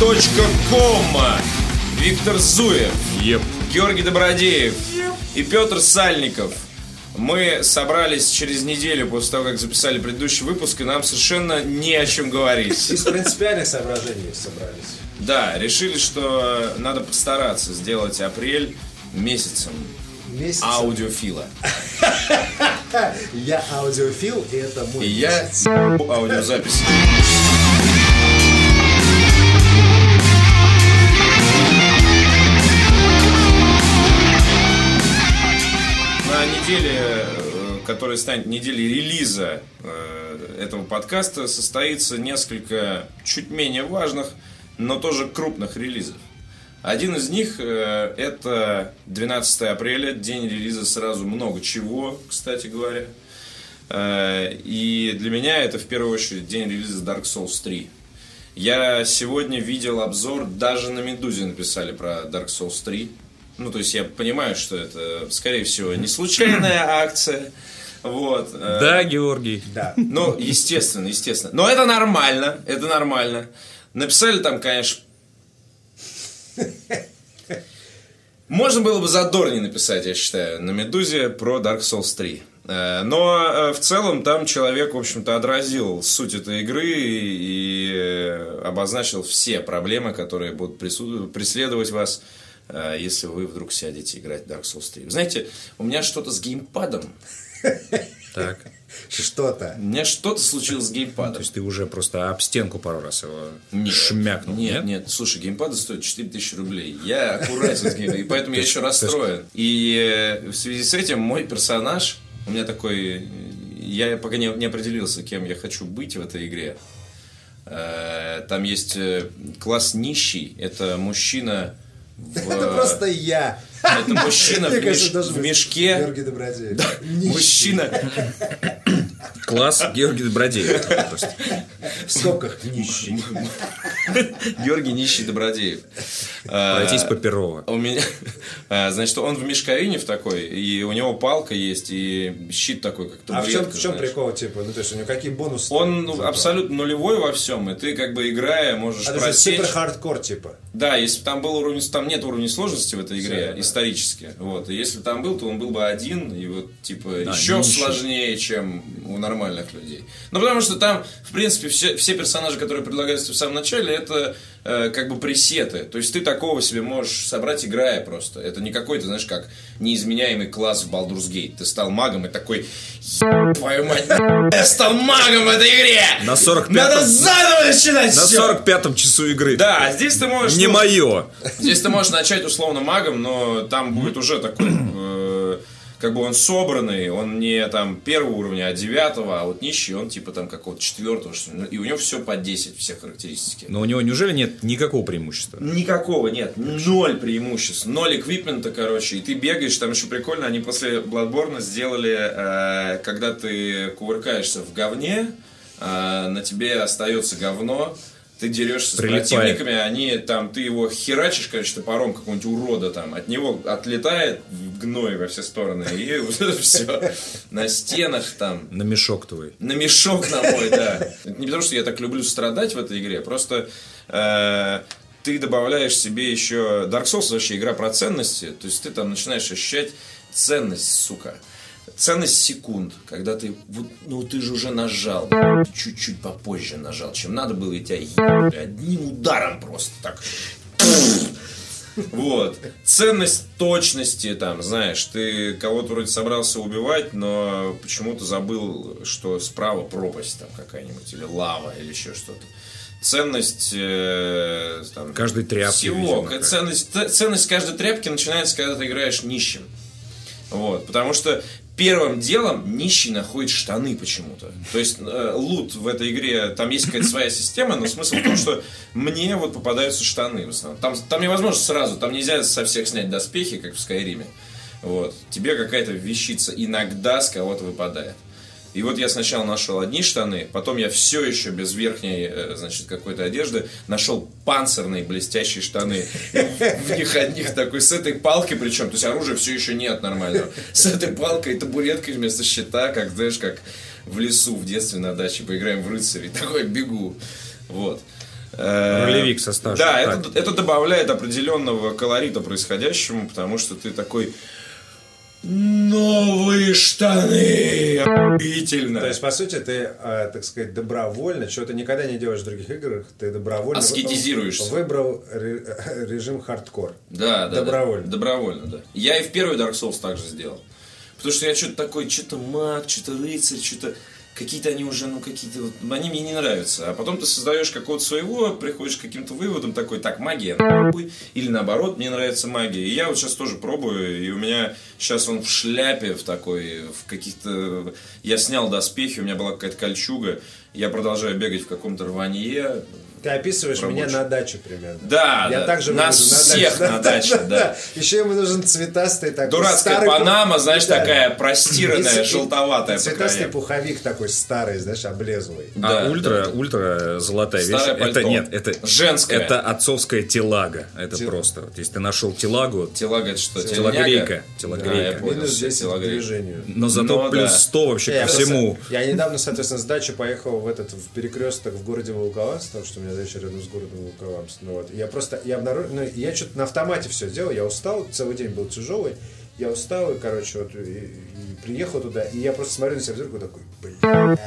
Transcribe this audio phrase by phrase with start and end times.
[0.00, 1.20] podcastman.com
[1.98, 3.42] Виктор Зуев, Еп.
[3.72, 4.74] Георгий Добродеев
[5.34, 6.52] и Петр Сальников.
[7.16, 12.06] Мы собрались через неделю после того, как записали предыдущий выпуск, и нам совершенно не о
[12.06, 12.90] чем говорить.
[12.90, 14.98] Из принципиальных соображений собрались.
[15.18, 18.76] Да, решили, что надо постараться сделать апрель
[19.12, 19.72] месяцем
[20.28, 20.62] Месяц.
[20.62, 21.46] аудиофила.
[23.34, 26.82] Я аудиофил, и это мой И я аудиозапись.
[36.68, 44.26] На неделе, э, которая станет неделей релиза э, этого подкаста, состоится несколько чуть менее важных,
[44.76, 46.16] но тоже крупных релизов.
[46.82, 53.06] Один из них э, это 12 апреля, день релиза сразу много чего, кстати говоря.
[53.90, 57.88] И для меня это в первую очередь день релиза Dark Souls 3.
[58.56, 63.10] Я сегодня видел обзор, даже на Медузе написали про Dark Souls 3.
[63.58, 67.52] Ну, то есть я понимаю, что это, скорее всего, не случайная акция.
[68.04, 68.50] Вот.
[68.54, 69.62] э, Да, Георгий.
[69.74, 69.94] Да.
[69.96, 71.52] ну, естественно, естественно.
[71.52, 73.48] Но это нормально, это нормально.
[73.94, 75.02] Написали там, конечно...
[78.48, 82.42] Можно было бы задорнее написать, я считаю, на Медузе про Dark Souls 3.
[82.68, 89.22] Э, Но э, в целом там человек, в общем-то, отразил суть этой игры и обозначил
[89.22, 92.22] все проблемы, которые будут преследовать вас,
[92.98, 95.04] если вы вдруг сядете играть в Dark Souls 3.
[95.04, 95.46] Вы знаете,
[95.78, 97.04] у меня что-то с геймпадом.
[98.34, 98.58] Так.
[99.08, 99.74] Что-то.
[99.78, 101.34] У меня что-то случилось с геймпадом.
[101.34, 104.84] То есть ты уже просто об стенку пару раз его Нет, шмякнул, Нет, нет?
[104.84, 106.96] нет, слушай, геймпады стоят 4000 рублей.
[107.04, 109.44] Я аккуратен с геймпадом, и поэтому я еще расстроен.
[109.54, 109.96] И
[110.42, 113.16] э, в связи с этим мой персонаж, у меня такой...
[113.16, 113.20] э,
[113.80, 116.76] Я пока не, не определился, кем я хочу быть в этой игре.
[117.66, 119.28] Э, Там есть э,
[119.58, 120.54] класс нищий.
[120.58, 121.74] Это мужчина
[122.34, 123.58] Это просто я.
[123.82, 125.98] Это мужчина в, меш- мешке.
[125.98, 127.00] Георгий Добродеев.
[127.02, 127.90] Мужчина...
[129.46, 130.84] Класс Георгий Добродеев.
[130.86, 131.16] То
[132.06, 133.22] В скобках нищий.
[134.64, 135.80] Георгий Нищий Добродеев.
[136.44, 137.64] Пройтись Э, по Перово.
[137.66, 138.02] У меня,
[138.68, 143.10] а, значит, он в мешковине в такой, и у него палка есть, и щит такой,
[143.10, 145.72] как А в чем, в чем прикол, типа, ну то есть у него какие бонусы?
[145.72, 149.56] Он абсолютно нулевой во всем, и ты как бы играя можешь А, то просечь.
[149.56, 150.56] супер хардкор, типа.
[150.74, 153.60] Да, если бы там был уровень, там нет уровня сложности в этой игре да.
[153.68, 154.68] Исторически, вот.
[154.68, 158.36] И если там был, то он был бы один, и вот типа Да, еще сложнее,
[158.36, 160.04] чем у нормальных людей.
[160.30, 164.36] Ну потому что там, в принципе, все, все персонажи, которые предлагаются в самом начале, это
[164.64, 165.80] э, как бы пресеты.
[165.84, 168.40] То есть ты такого себе можешь собрать, играя просто.
[168.40, 169.48] Это не какой-то, знаешь, как
[169.80, 171.56] неизменяемый класс в Baldur's Gate.
[171.58, 172.66] Ты стал магом и такой,
[173.00, 176.02] «Еб твою мать, я стал магом в этой игре!
[176.24, 179.56] На 45-м Надо заново начинать На всё!» 45-м часу игры.
[179.56, 180.56] Да, а здесь ты можешь...
[180.56, 181.26] Не ну, мое.
[181.58, 185.27] Здесь ты можешь начать условно магом, но там будет уже такой, э,
[185.98, 190.08] как бы он собранный, он не там первого уровня, а девятого, а вот нищий, он
[190.08, 191.64] типа там какого-то четвертого, что ли.
[191.70, 193.66] И у него все по 10, все характеристики.
[193.68, 195.58] Но у него неужели нет никакого преимущества?
[195.60, 201.00] Никакого нет, ноль преимуществ, ноль эквипмента, короче, и ты бегаешь, там еще прикольно, они после
[201.00, 205.32] Bloodborne сделали, э, когда ты кувыркаешься в говне,
[205.80, 207.96] э, на тебе остается говно,
[208.38, 209.28] ты дерешься с Прилипает.
[209.28, 214.78] противниками, они там, ты его херачишь, короче, топором какого-нибудь урода там, от него отлетает в
[214.78, 217.14] гной во все стороны, и вот это все
[217.50, 219.54] на стенах там, На мешок твой.
[219.58, 221.14] на мешок на мой, да.
[221.24, 223.68] Не потому, что я так люблю страдать в этой игре, просто
[224.08, 224.80] э,
[225.24, 226.88] ты добавляешь себе еще...
[226.90, 229.90] Dark Souls вообще игра про ценности, то есть ты там начинаешь ощущать
[230.32, 231.36] ценность, сука.
[231.96, 235.28] Ценность секунд, когда ты, вот, ну ты же уже нажал,
[235.74, 240.22] чуть-чуть попозже нажал, чем надо было, и тебя ебали одним ударом просто так.
[242.12, 242.58] Вот.
[242.84, 250.38] Ценность точности, там, знаешь, ты кого-то вроде собрался убивать, но почему-то забыл, что справа пропасть
[250.38, 252.40] там какая-нибудь, или лава, или еще что-то.
[253.02, 256.22] Ценность э, там, Каждой тряпки, всего.
[256.22, 259.62] видимо, ценность, ценность каждой тряпки начинается, когда ты играешь нищим.
[260.50, 261.42] Вот, потому что
[261.78, 264.52] первым делом нищий находит штаны почему-то.
[264.72, 268.22] То есть э, лут в этой игре, там есть какая-то своя система, но смысл в
[268.24, 268.62] том, что
[268.94, 270.80] мне вот попадаются штаны в основном.
[270.80, 274.26] Там, там невозможно сразу, там нельзя со всех снять доспехи, как в Скайриме.
[274.82, 275.14] Вот.
[275.30, 278.14] Тебе какая-то вещица иногда с кого-то выпадает.
[278.78, 282.86] И вот я сначала нашел одни штаны, потом я все еще без верхней, э, значит,
[282.86, 286.06] какой-то одежды нашел панцирные блестящие штаны.
[286.32, 290.48] В них одних такой, с этой палкой причем, то есть оружия все еще нет нормального.
[290.72, 293.60] С этой палкой и табуреткой вместо щита, как, знаешь, как
[294.06, 296.28] в лесу в детстве на даче поиграем в рыцарей.
[296.40, 297.16] Такой бегу.
[297.66, 298.00] Вот.
[298.52, 299.78] Э, Ролевик со стажем.
[299.84, 304.32] Да, это, это добавляет определенного колорита происходящему, потому что ты такой
[305.42, 309.00] новые штаны, охуительно.
[309.00, 312.44] То есть, по сути, ты, э, так сказать, добровольно, чего ты никогда не делаешь в
[312.44, 314.70] других играх, ты добровольно Аскетизируешься.
[314.70, 315.62] выбрал ре-
[316.08, 316.94] режим хардкор.
[317.10, 317.60] Да, да.
[317.62, 318.04] Добровольно.
[318.06, 318.80] Да, добровольно, да.
[318.94, 320.60] Я и в первый Dark Souls также сделал.
[321.16, 323.94] Потому что я что-то такой, что-то маг, что-то рыцарь, что-то...
[324.38, 325.62] Какие-то они уже, ну, какие-то...
[325.62, 326.90] вот, Они мне не нравятся.
[326.90, 331.10] А потом ты создаешь какого-то своего, приходишь к каким-то выводам такой, так, магия нахуй.
[331.34, 332.84] Или наоборот, мне нравится магия.
[332.84, 336.82] И я вот сейчас тоже пробую, и у меня сейчас он в шляпе, в такой,
[336.82, 337.92] в каких-то...
[338.22, 340.40] Я снял доспехи, у меня была какая-то кольчуга.
[340.74, 342.82] Я продолжаю бегать в каком-то рванье.
[343.20, 344.04] Ты описываешь Рабочий.
[344.04, 345.00] меня на дачу примерно.
[345.02, 345.66] Да, я да.
[345.66, 347.76] также Нас выгляжу всех на даче, да.
[347.96, 351.00] Еще ему нужен цветастый такой Дурацкая старый панама, знаешь, Да.
[351.00, 353.50] такая простиранная, и- желтоватая и по Цветастый краям.
[353.50, 355.66] пуховик такой старый, знаешь, облезлый.
[355.74, 356.50] Да, а ультра, да.
[356.52, 357.76] ультра золотая вещь.
[357.80, 358.28] Старое Это пальто.
[358.28, 359.40] нет, это Женское.
[359.40, 360.86] Это отцовская телага.
[360.96, 361.62] Это просто.
[361.62, 363.60] Вот, если ты нашел телагу, Телага это что?
[363.64, 364.42] телогрейка, телогрейка?
[364.58, 364.94] телогрейка.
[364.96, 366.62] Да, я понял, Минус все, 10 к движению.
[366.68, 367.58] но зато Ну, плюс да.
[367.58, 368.78] 100 вообще Я ко всему.
[368.90, 373.00] Я недавно, соответственно, с дачи поехал в этот в перекресток в городе Волкованс, потому что
[373.00, 374.58] у меня дача рядом с городом Волкованс.
[374.60, 374.92] Ну, вот.
[374.92, 378.48] Я просто, я обнаружил, ну, я что-то на автомате все делал, я устал, целый день
[378.48, 379.14] был тяжелый,
[379.58, 383.14] я устал, и, короче, вот, и, и приехал туда, и я просто смотрю на себя
[383.14, 383.98] в зеркало такой, блядь.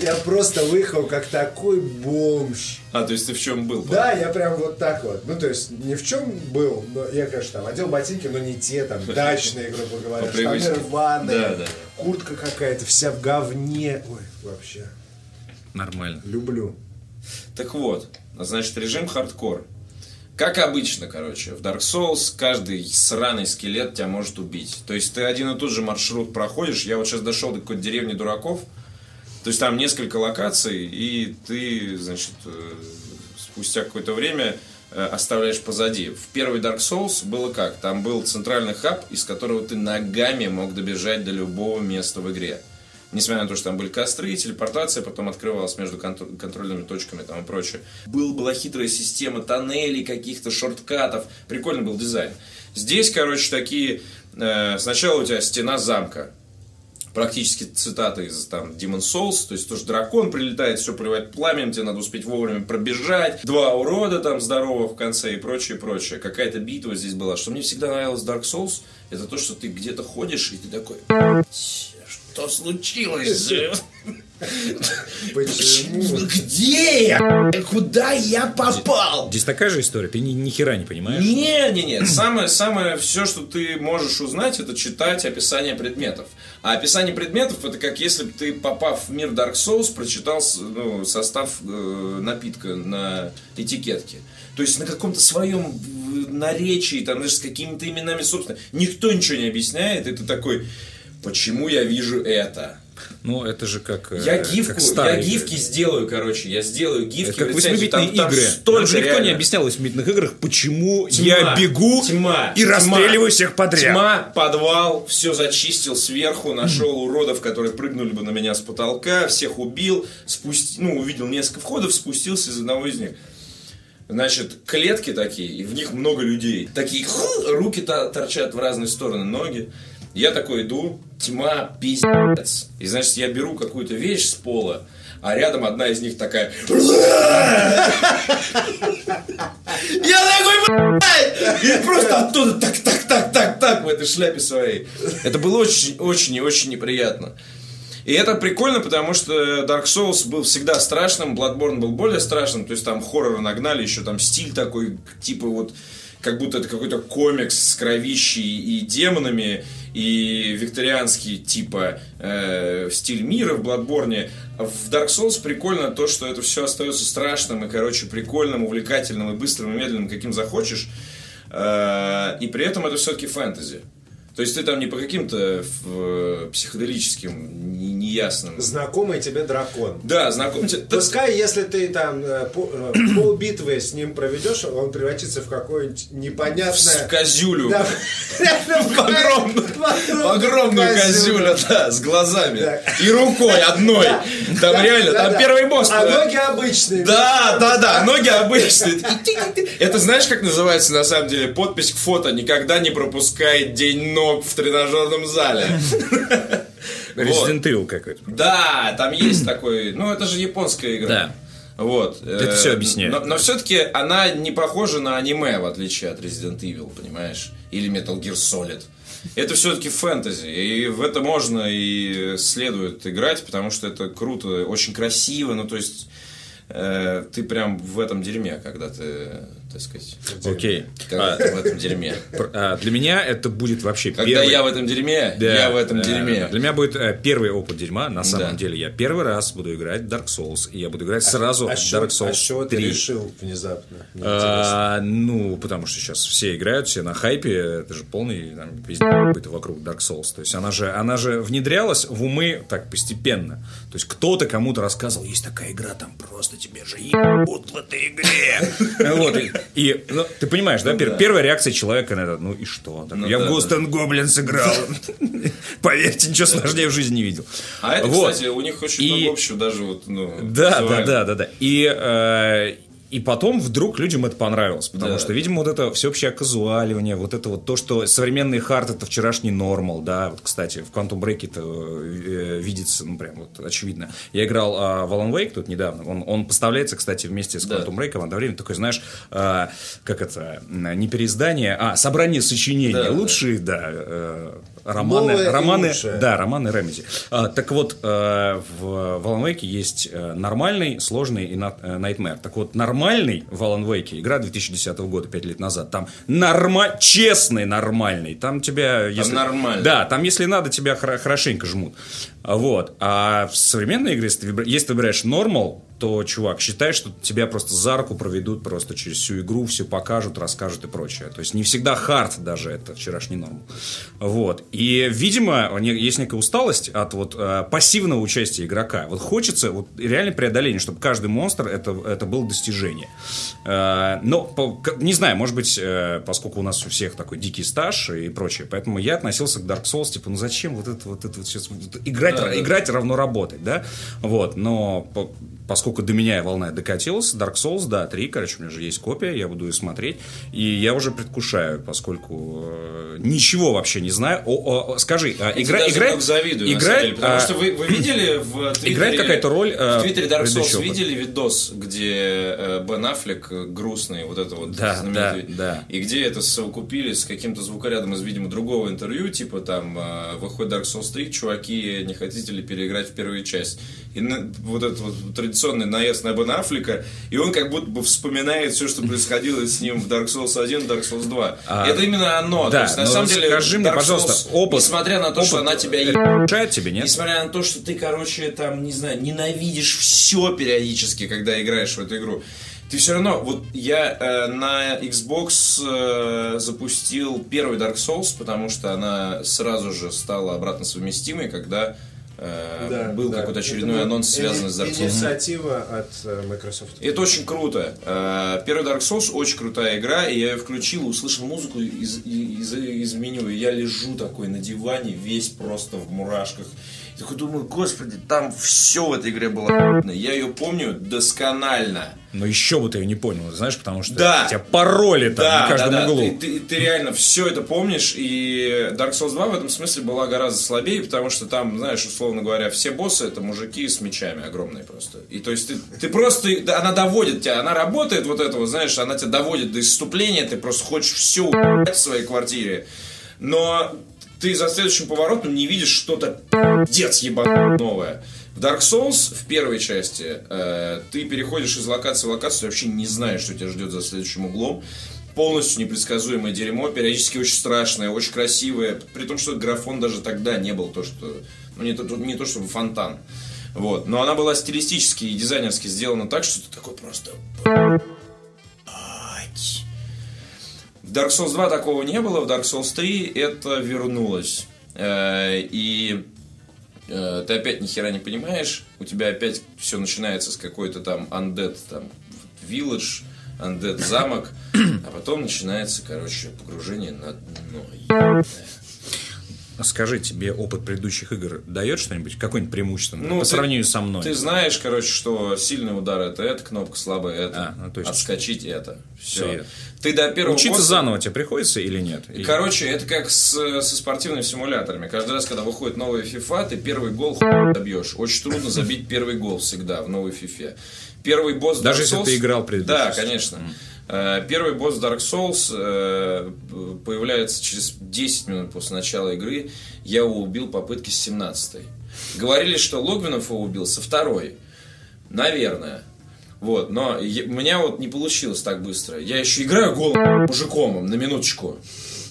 [0.00, 2.80] Я просто выехал как такой бомж.
[2.92, 3.82] А, то есть ты в чем был?
[3.82, 5.26] Да, я прям вот так вот.
[5.26, 8.54] Ну, то есть, ни в чем был, но я, конечно, там одел ботинки, но не
[8.54, 11.66] те, там, дачные, грубо говоря, штаны рваные,
[11.96, 14.04] куртка какая-то вся в говне.
[14.08, 14.86] Ой, вообще,
[15.74, 16.22] Нормально.
[16.24, 16.76] люблю.
[17.56, 18.08] Так вот,
[18.38, 19.64] значит, режим хардкор.
[20.36, 24.82] Как обычно, короче, в Dark Souls каждый сраный скелет тебя может убить.
[24.86, 26.84] То есть ты один и тот же маршрут проходишь.
[26.84, 28.60] Я вот сейчас дошел до какой-то деревни дураков.
[29.44, 32.72] То есть там несколько локаций, и ты, значит, э,
[33.38, 34.56] спустя какое-то время
[34.90, 36.10] э, оставляешь позади.
[36.10, 37.76] В первый Dark Souls было как?
[37.76, 42.60] Там был центральный хаб, из которого ты ногами мог добежать до любого места в игре.
[43.12, 47.42] Несмотря на то, что там были костры, телепортация потом открывалась между контр- контрольными точками там
[47.42, 47.80] и прочее.
[48.06, 51.24] Был, была хитрая система тоннелей, каких-то шорткатов.
[51.48, 52.32] Прикольный был дизайн.
[52.74, 54.02] Здесь, короче, такие...
[54.36, 56.32] э, сначала у тебя стена замка
[57.14, 61.84] практически цитаты из там Demon Souls, то есть тоже дракон прилетает, все поливает пламенем, тебе
[61.84, 66.18] надо успеть вовремя пробежать, два урода там здоровых в конце и прочее, прочее.
[66.18, 67.38] Какая-то битва здесь была.
[67.38, 70.98] Что мне всегда нравилось Dark Souls, это то, что ты где-то ходишь, и ты такой,
[72.36, 73.50] что случилось?
[75.34, 76.02] Почему?
[76.26, 77.50] Где я?
[77.70, 79.30] Куда я попал?
[79.30, 81.24] Здесь такая же история, ты ни, ни хера не понимаешь.
[81.24, 82.04] Не, не, не.
[82.04, 86.26] Самое, самое все, что ты можешь узнать, это читать описание предметов.
[86.60, 91.06] А описание предметов это как если бы ты, попав в мир Dark Souls, прочитал ну,
[91.06, 94.18] состав э, напитка на этикетке.
[94.56, 98.58] То есть на каком-то своем э, наречии, там, знаешь, с какими-то именами, собственно.
[98.72, 100.66] Никто ничего не объясняет, и ты такой,
[101.26, 102.78] почему я вижу это?
[103.22, 104.10] Ну, это же как...
[104.12, 107.30] э, Я как гифку, я старые гифки сделаю, короче, я сделаю гифки.
[107.32, 108.40] Это как восьмибитные Там- там игры.
[108.42, 109.24] Столько же никто реально.
[109.26, 112.70] не объяснял в восьмибитных играх, почему Тьма, я бегу тьма, и тьма.
[112.72, 113.92] расстреливаю всех подряд.
[113.94, 119.58] Тьма, подвал, все зачистил сверху, нашел уродов, которые прыгнули бы на меня с потолка, всех
[119.58, 123.10] убил, спусти, ну, увидел несколько входов, спустился из одного из них.
[124.08, 126.68] Значит, клетки такие, и в них много людей.
[126.72, 129.68] Такие ху, руки то- торчат в разные стороны, ноги.
[130.16, 132.70] Я такой иду, тьма, пиздец.
[132.80, 134.86] И, значит, я беру какую-то вещь с пола,
[135.20, 136.54] а рядом одна из них такая...
[136.68, 136.78] Я
[140.38, 141.62] такой, блядь!
[141.62, 144.88] И просто оттуда так, так, так, так, так в этой шляпе своей.
[145.22, 147.34] Это было очень, очень и очень неприятно.
[148.06, 152.70] И это прикольно, потому что Dark Souls был всегда страшным, Bloodborne был более страшным, то
[152.70, 155.74] есть там хоррор нагнали, еще там стиль такой, типа вот,
[156.22, 159.64] как будто это какой-то комикс с кровищей и демонами,
[159.96, 164.28] и викторианский типа э, стиль мира в Bloodborne.
[164.58, 169.38] В Dark Souls прикольно то, что это все остается страшным и, короче, прикольным, увлекательным и
[169.38, 170.88] быстрым и медленным, каким захочешь.
[171.50, 173.80] Э, и при этом это все-таки фэнтези.
[174.34, 177.72] То есть ты там не по каким-то э, психоделическим,
[178.06, 178.60] неясным.
[178.60, 180.00] Знакомый тебе дракон.
[180.02, 180.82] Да, знаком тебе.
[180.82, 186.14] Пускай, если ты там э, э, полбитвы с ним проведешь, он превратится в какое-нибудь в
[186.14, 187.08] непонятное...
[187.08, 187.68] козюлю.
[187.68, 187.86] Да,
[188.82, 192.80] в Огромную, в огромную козюлю, да, с глазами.
[193.00, 194.06] И рукой одной.
[194.60, 195.90] Там реально, там первый босс.
[195.90, 197.04] А ноги обычные.
[197.04, 199.00] Да, да, да, ноги обычные.
[199.78, 202.30] Это знаешь, как называется на самом деле подпись к фото?
[202.30, 205.66] Никогда не пропускай день ног в тренажерном зале.
[207.16, 208.20] Resident Evil какой-то.
[208.26, 211.08] Да, там есть такой, ну это же японская игра.
[211.08, 211.34] Да.
[211.76, 212.22] Вот.
[212.22, 213.12] Это Э, всё объясняет.
[213.12, 217.52] Но, но все-таки она не похожа на аниме, в отличие от Resident Evil, понимаешь?
[217.70, 218.82] Или Metal Gear Solid.
[219.34, 224.94] Это все-таки фэнтези, и в это можно и следует играть, потому что это круто, очень
[224.94, 226.08] красиво, ну то есть
[226.68, 230.84] э, ты прям в этом дерьме, когда ты, так сказать, Окей.
[231.08, 232.14] когда А, в этом дерьме.
[232.52, 234.50] а, Для меня это будет вообще Когда первый...
[234.50, 236.40] я в этом дерьме, Да, я в этом да, дерьме.
[236.40, 236.48] да.
[236.48, 238.08] Для меня будет э, первый опыт дерьма.
[238.08, 238.56] На самом Да.
[238.56, 240.70] деле я первый раз буду играть в Dark Souls.
[240.72, 242.88] И я буду играть сразу А в с чего- Dark Souls а чего ты 3.
[242.88, 243.98] решил внезапно?
[244.22, 249.06] А, ну, потому что сейчас все играют, все на хайпе, это же полный там, пиздец
[249.08, 250.34] какой-то вокруг Dark Souls.
[250.34, 253.56] То есть она же, она же внедрялась в умы так постепенно.
[253.90, 258.08] То есть кто-то кому-то рассказывал, есть такая игра, там просто тебе же ебут в этой
[258.08, 258.72] игре.
[259.16, 259.36] Вот,
[259.74, 263.06] и, ну, ты понимаешь, да, пер- первая реакция человека на это, ну и что?
[263.08, 264.74] Такой, Я в да, Ghost and Goblins играл.
[265.82, 267.44] Поверьте, ничего сложнее в жизни не видел.
[267.82, 268.32] А это, Вот.
[268.32, 271.48] кстати, у них очень И- много общего, даже вот, ну, Да, да, да, да, да.
[271.60, 272.76] И, э,
[273.10, 275.18] и потом вдруг людям это понравилось, потому Да.
[275.18, 279.50] что, видимо, вот это всеобщее оказуаливание, вот это вот то, что современный hard это вчерашний
[279.50, 284.10] normal, да, вот, кстати, в Quantum Break это э, видится, ну, прям вот очевидно.
[284.32, 287.76] Я играл а, в Alan Wake тут недавно, он, он поставляется, кстати, вместе с Да.
[287.78, 289.70] Quantum Break одновременно, такой, знаешь, а,
[290.04, 293.10] как это, не переиздание, а собрание сочинений, Да, да.
[293.12, 294.52] лучшие, да, э,
[294.86, 297.04] романы, Новое романы, да, романы Ремеди.
[297.30, 302.38] А, так вот, э, в, в Alan Wake есть э, нормальный, сложный и э, Nightmare.
[302.42, 306.96] Так вот, нормальный в Alan Wake, игра 2010 года, 5 лет назад, там норма...
[307.00, 309.06] честный нормальный, там тебя...
[309.06, 309.34] Если...
[309.34, 309.82] нормально.
[309.82, 311.94] Да, там если надо, тебя хор- хорошенько жмут.
[312.46, 312.94] Вот.
[313.00, 317.10] А в современной игре, если ты, выбра- если ты выбираешь нормал, то, чувак, считай, что
[317.22, 321.30] тебя просто за руку проведут просто через всю игру, все покажут, расскажут и прочее.
[321.34, 323.62] То есть не всегда хард даже это вчерашний норм.
[324.20, 324.62] Вот.
[324.72, 329.06] И, видимо, есть некая усталость от вот э, пассивного участия игрока.
[329.08, 333.08] Вот хочется вот реально преодоления, чтобы каждый монстр это, это было достижение.
[333.64, 337.64] Э, но, по- не знаю, может быть, э, поскольку у нас у всех такой дикий
[337.64, 341.24] стаж и прочее, поэтому я относился к Dark Souls, типа, ну зачем вот это вот
[341.24, 342.60] это вот сейчас вот играть, Да, да.
[342.60, 343.84] играть равно работать, да?
[344.22, 345.06] Вот, но
[345.66, 349.36] поскольку до меня волна докатилась, Dark Souls, да, 3, короче, у меня же есть копия,
[349.36, 350.18] я буду ее смотреть,
[350.52, 354.42] и я уже предвкушаю, поскольку э, ничего вообще не знаю.
[354.46, 357.86] О, о, скажи, Я игра, даже играет, завидую, играет, деле, потому а, что вы, вы
[357.86, 358.92] видели в Твиттере...
[358.94, 363.66] Играет какая-то роль, э, В Твиттере Dark Souls видели видос, где э, Бен Аффлек э,
[363.66, 365.84] грустный, вот это вот Да, знаменитый, да, да.
[365.88, 370.72] и где это совокупили с каким-то звукорядом из, видимо, другого интервью, типа там э, выходит
[370.72, 373.80] Dark Souls 3, чуваки, не хотите ли переиграть в первую часть?
[374.14, 378.02] И на- вот этот вот традиционный наезд на Бен Аффлека, и он как будто бы
[378.02, 381.58] вспоминает все, что происходило с ним в Dark Souls 1, Dark Souls 2.
[381.66, 382.70] А, это именно оно.
[382.70, 385.44] да, То есть, на самом деле, скажи мне, Dark пожалуйста, Souls, опыт- несмотря на то,
[385.44, 386.04] что опыт, она тебя
[386.42, 387.04] Мешает тебе, нет?
[387.04, 392.00] Несмотря на то, что ты, короче, там, не знаю, ненавидишь все периодически, когда играешь в
[392.00, 392.42] эту игру.
[392.90, 398.92] Ты все равно, вот я э, на Xbox э, запустил первый Dark Souls, потому что
[398.92, 401.96] она сразу же стала обратно совместимой, когда
[402.38, 403.40] э, Да, был да.
[403.40, 405.04] какой-то очередной Это анонс, связанный с Dark Souls.
[405.04, 406.96] Инициатива от э, Microsoft.
[407.00, 407.96] Это очень круто.
[408.04, 412.72] Э, Первый Dark Souls очень крутая игра, и я ее включил, услышал музыку из, из,
[412.72, 416.66] из меню, и я лежу такой на диване, весь просто в мурашках.
[417.16, 420.02] И такой думаю, господи, там все в этой игре было.
[420.10, 422.12] Я ее помню досконально.
[422.34, 424.42] Но еще бы ты ее не понял, знаешь, потому что Да.
[424.44, 426.12] у тебя пароли там Да, на каждом да, да.
[426.12, 426.30] углу.
[426.32, 430.26] Ты, ты- ты реально все это помнишь, и Dark Souls 2 в этом смысле была
[430.26, 434.84] гораздо слабее, потому что там, знаешь, условно говоря, все боссы это мужики с мечами огромные
[434.84, 435.20] просто.
[435.30, 439.16] И то есть ты, ты просто, она доводит тебя, она работает вот этого, знаешь, она
[439.16, 442.86] тебя доводит до исступления, ты просто хочешь все в своей квартире.
[443.38, 443.96] Но
[444.40, 448.22] ты за следующим поворотом не видишь что-то пиздец ебаное новое.
[448.54, 452.86] В Dark Souls в первой части э, ты переходишь из локации в локацию, ты вообще
[452.86, 454.82] не знаешь, что тебя ждет за следующим углом.
[455.34, 458.98] Полностью непредсказуемое дерьмо, периодически очень страшное, очень красивое.
[459.12, 461.36] При том, что графон даже тогда не был то, что.
[461.76, 463.18] Ну, не то, не то чтобы фонтан.
[463.74, 464.06] Вот.
[464.08, 467.32] Но она была стилистически и дизайнерски сделана так, что ты такой просто.
[471.06, 474.66] В Dark Souls 2 такого не было, в Dark Souls 3 это вернулось.
[474.94, 476.24] Э, И
[477.08, 481.28] э, ты опять ни хера не понимаешь, у тебя опять все начинается с какой-то там
[481.30, 482.04] undead там
[482.68, 483.22] village,
[483.60, 487.86] undead замок, а потом начинается, короче, погружение на дно.
[489.84, 492.38] Скажи, тебе опыт предыдущих игр дает что-нибудь?
[492.38, 494.22] Какое-нибудь преимущество Ну, по ты- сравнению со мной?
[494.22, 497.58] Ты знаешь, короче, что сильный удар это эта кнопка, слабая это.
[497.58, 498.98] А, ну, то есть- Отскочить это.
[499.20, 499.52] Все.
[499.52, 499.64] я-
[500.02, 502.24] Ты до первого Учиться босса- заново тебе приходится или нет?
[502.28, 505.08] Или- Короче, это как с, со спортивными симуляторами.
[505.08, 508.14] Каждый раз, когда выходит новая FIFA, ты первый гол хуй добьешь.
[508.16, 510.76] Очень трудно забить первый гол всегда в новой FIFA.
[511.24, 512.98] Первый босс Даже если ты играл предыдущий.
[512.98, 513.58] Да, конечно.
[514.08, 516.50] Первый босс Dark Souls э,
[517.04, 519.70] появляется через 10 минут после начала игры.
[520.04, 521.82] Я его убил попытки с 17
[522.36, 524.54] Говорили, что Логвинов его убил со второй.
[525.28, 526.02] Наверное.
[526.60, 529.18] Вот, но я- у меня вот не получилось так быстро.
[529.18, 531.76] Я еще играю голым мужиком, на минуточку.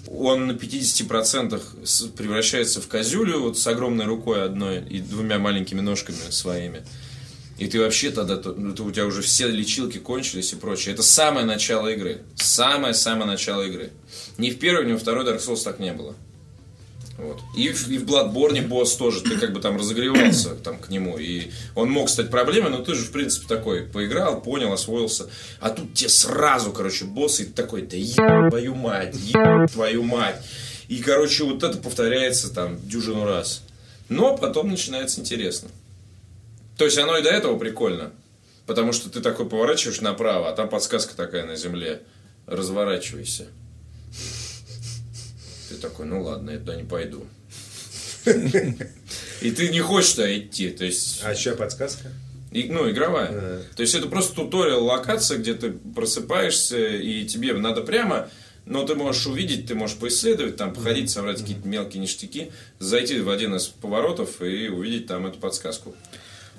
[0.07, 5.81] Он на 50% с- превращается в козюлю вот с огромной рукой одной и двумя маленькими
[5.81, 6.83] ножками своими.
[7.57, 10.93] И ты вообще тогда, то- ну, ты- у тебя уже все лечилки кончились и прочее.
[10.93, 12.21] Это самое начало игры.
[12.35, 13.91] Самое-самое начало игры.
[14.37, 16.15] Ни в первой, ни во второй Dark Souls так не было.
[17.17, 17.39] Вот.
[17.55, 21.17] И, в, и в Bloodborne босс тоже, ты как бы там разогревался там, к нему.
[21.17, 25.29] И он мог стать проблемой, но ты же, в принципе, такой поиграл, понял, освоился.
[25.61, 30.03] А тут тебе сразу, короче, босс, и ты такой, да еб твою мать, еб твою
[30.03, 30.41] мать.
[30.89, 33.61] И, короче, вот это повторяется там дюжину раз.
[34.09, 35.69] Но потом начинается интересно.
[36.77, 38.11] То есть оно и до этого прикольно.
[38.65, 42.01] Потому что ты такой поворачиваешь направо, а там подсказка такая на земле.
[42.47, 43.45] Разворачивайся.
[45.69, 47.25] Ты такой, ну ладно, я туда не пойду.
[49.41, 50.69] И ты не хочешь туда идти.
[50.69, 52.09] То есть, А еще подсказка?
[52.51, 53.31] и- ну, игровая.
[53.31, 53.61] Да.
[53.75, 58.29] То есть это просто туториал локация, где ты просыпаешься, и тебе надо прямо,
[58.65, 63.29] но ты можешь увидеть, ты можешь поисследовать, там походить, собрать какие-то мелкие ништяки, зайти в
[63.29, 65.93] один из поворотов и увидеть там эту подсказку.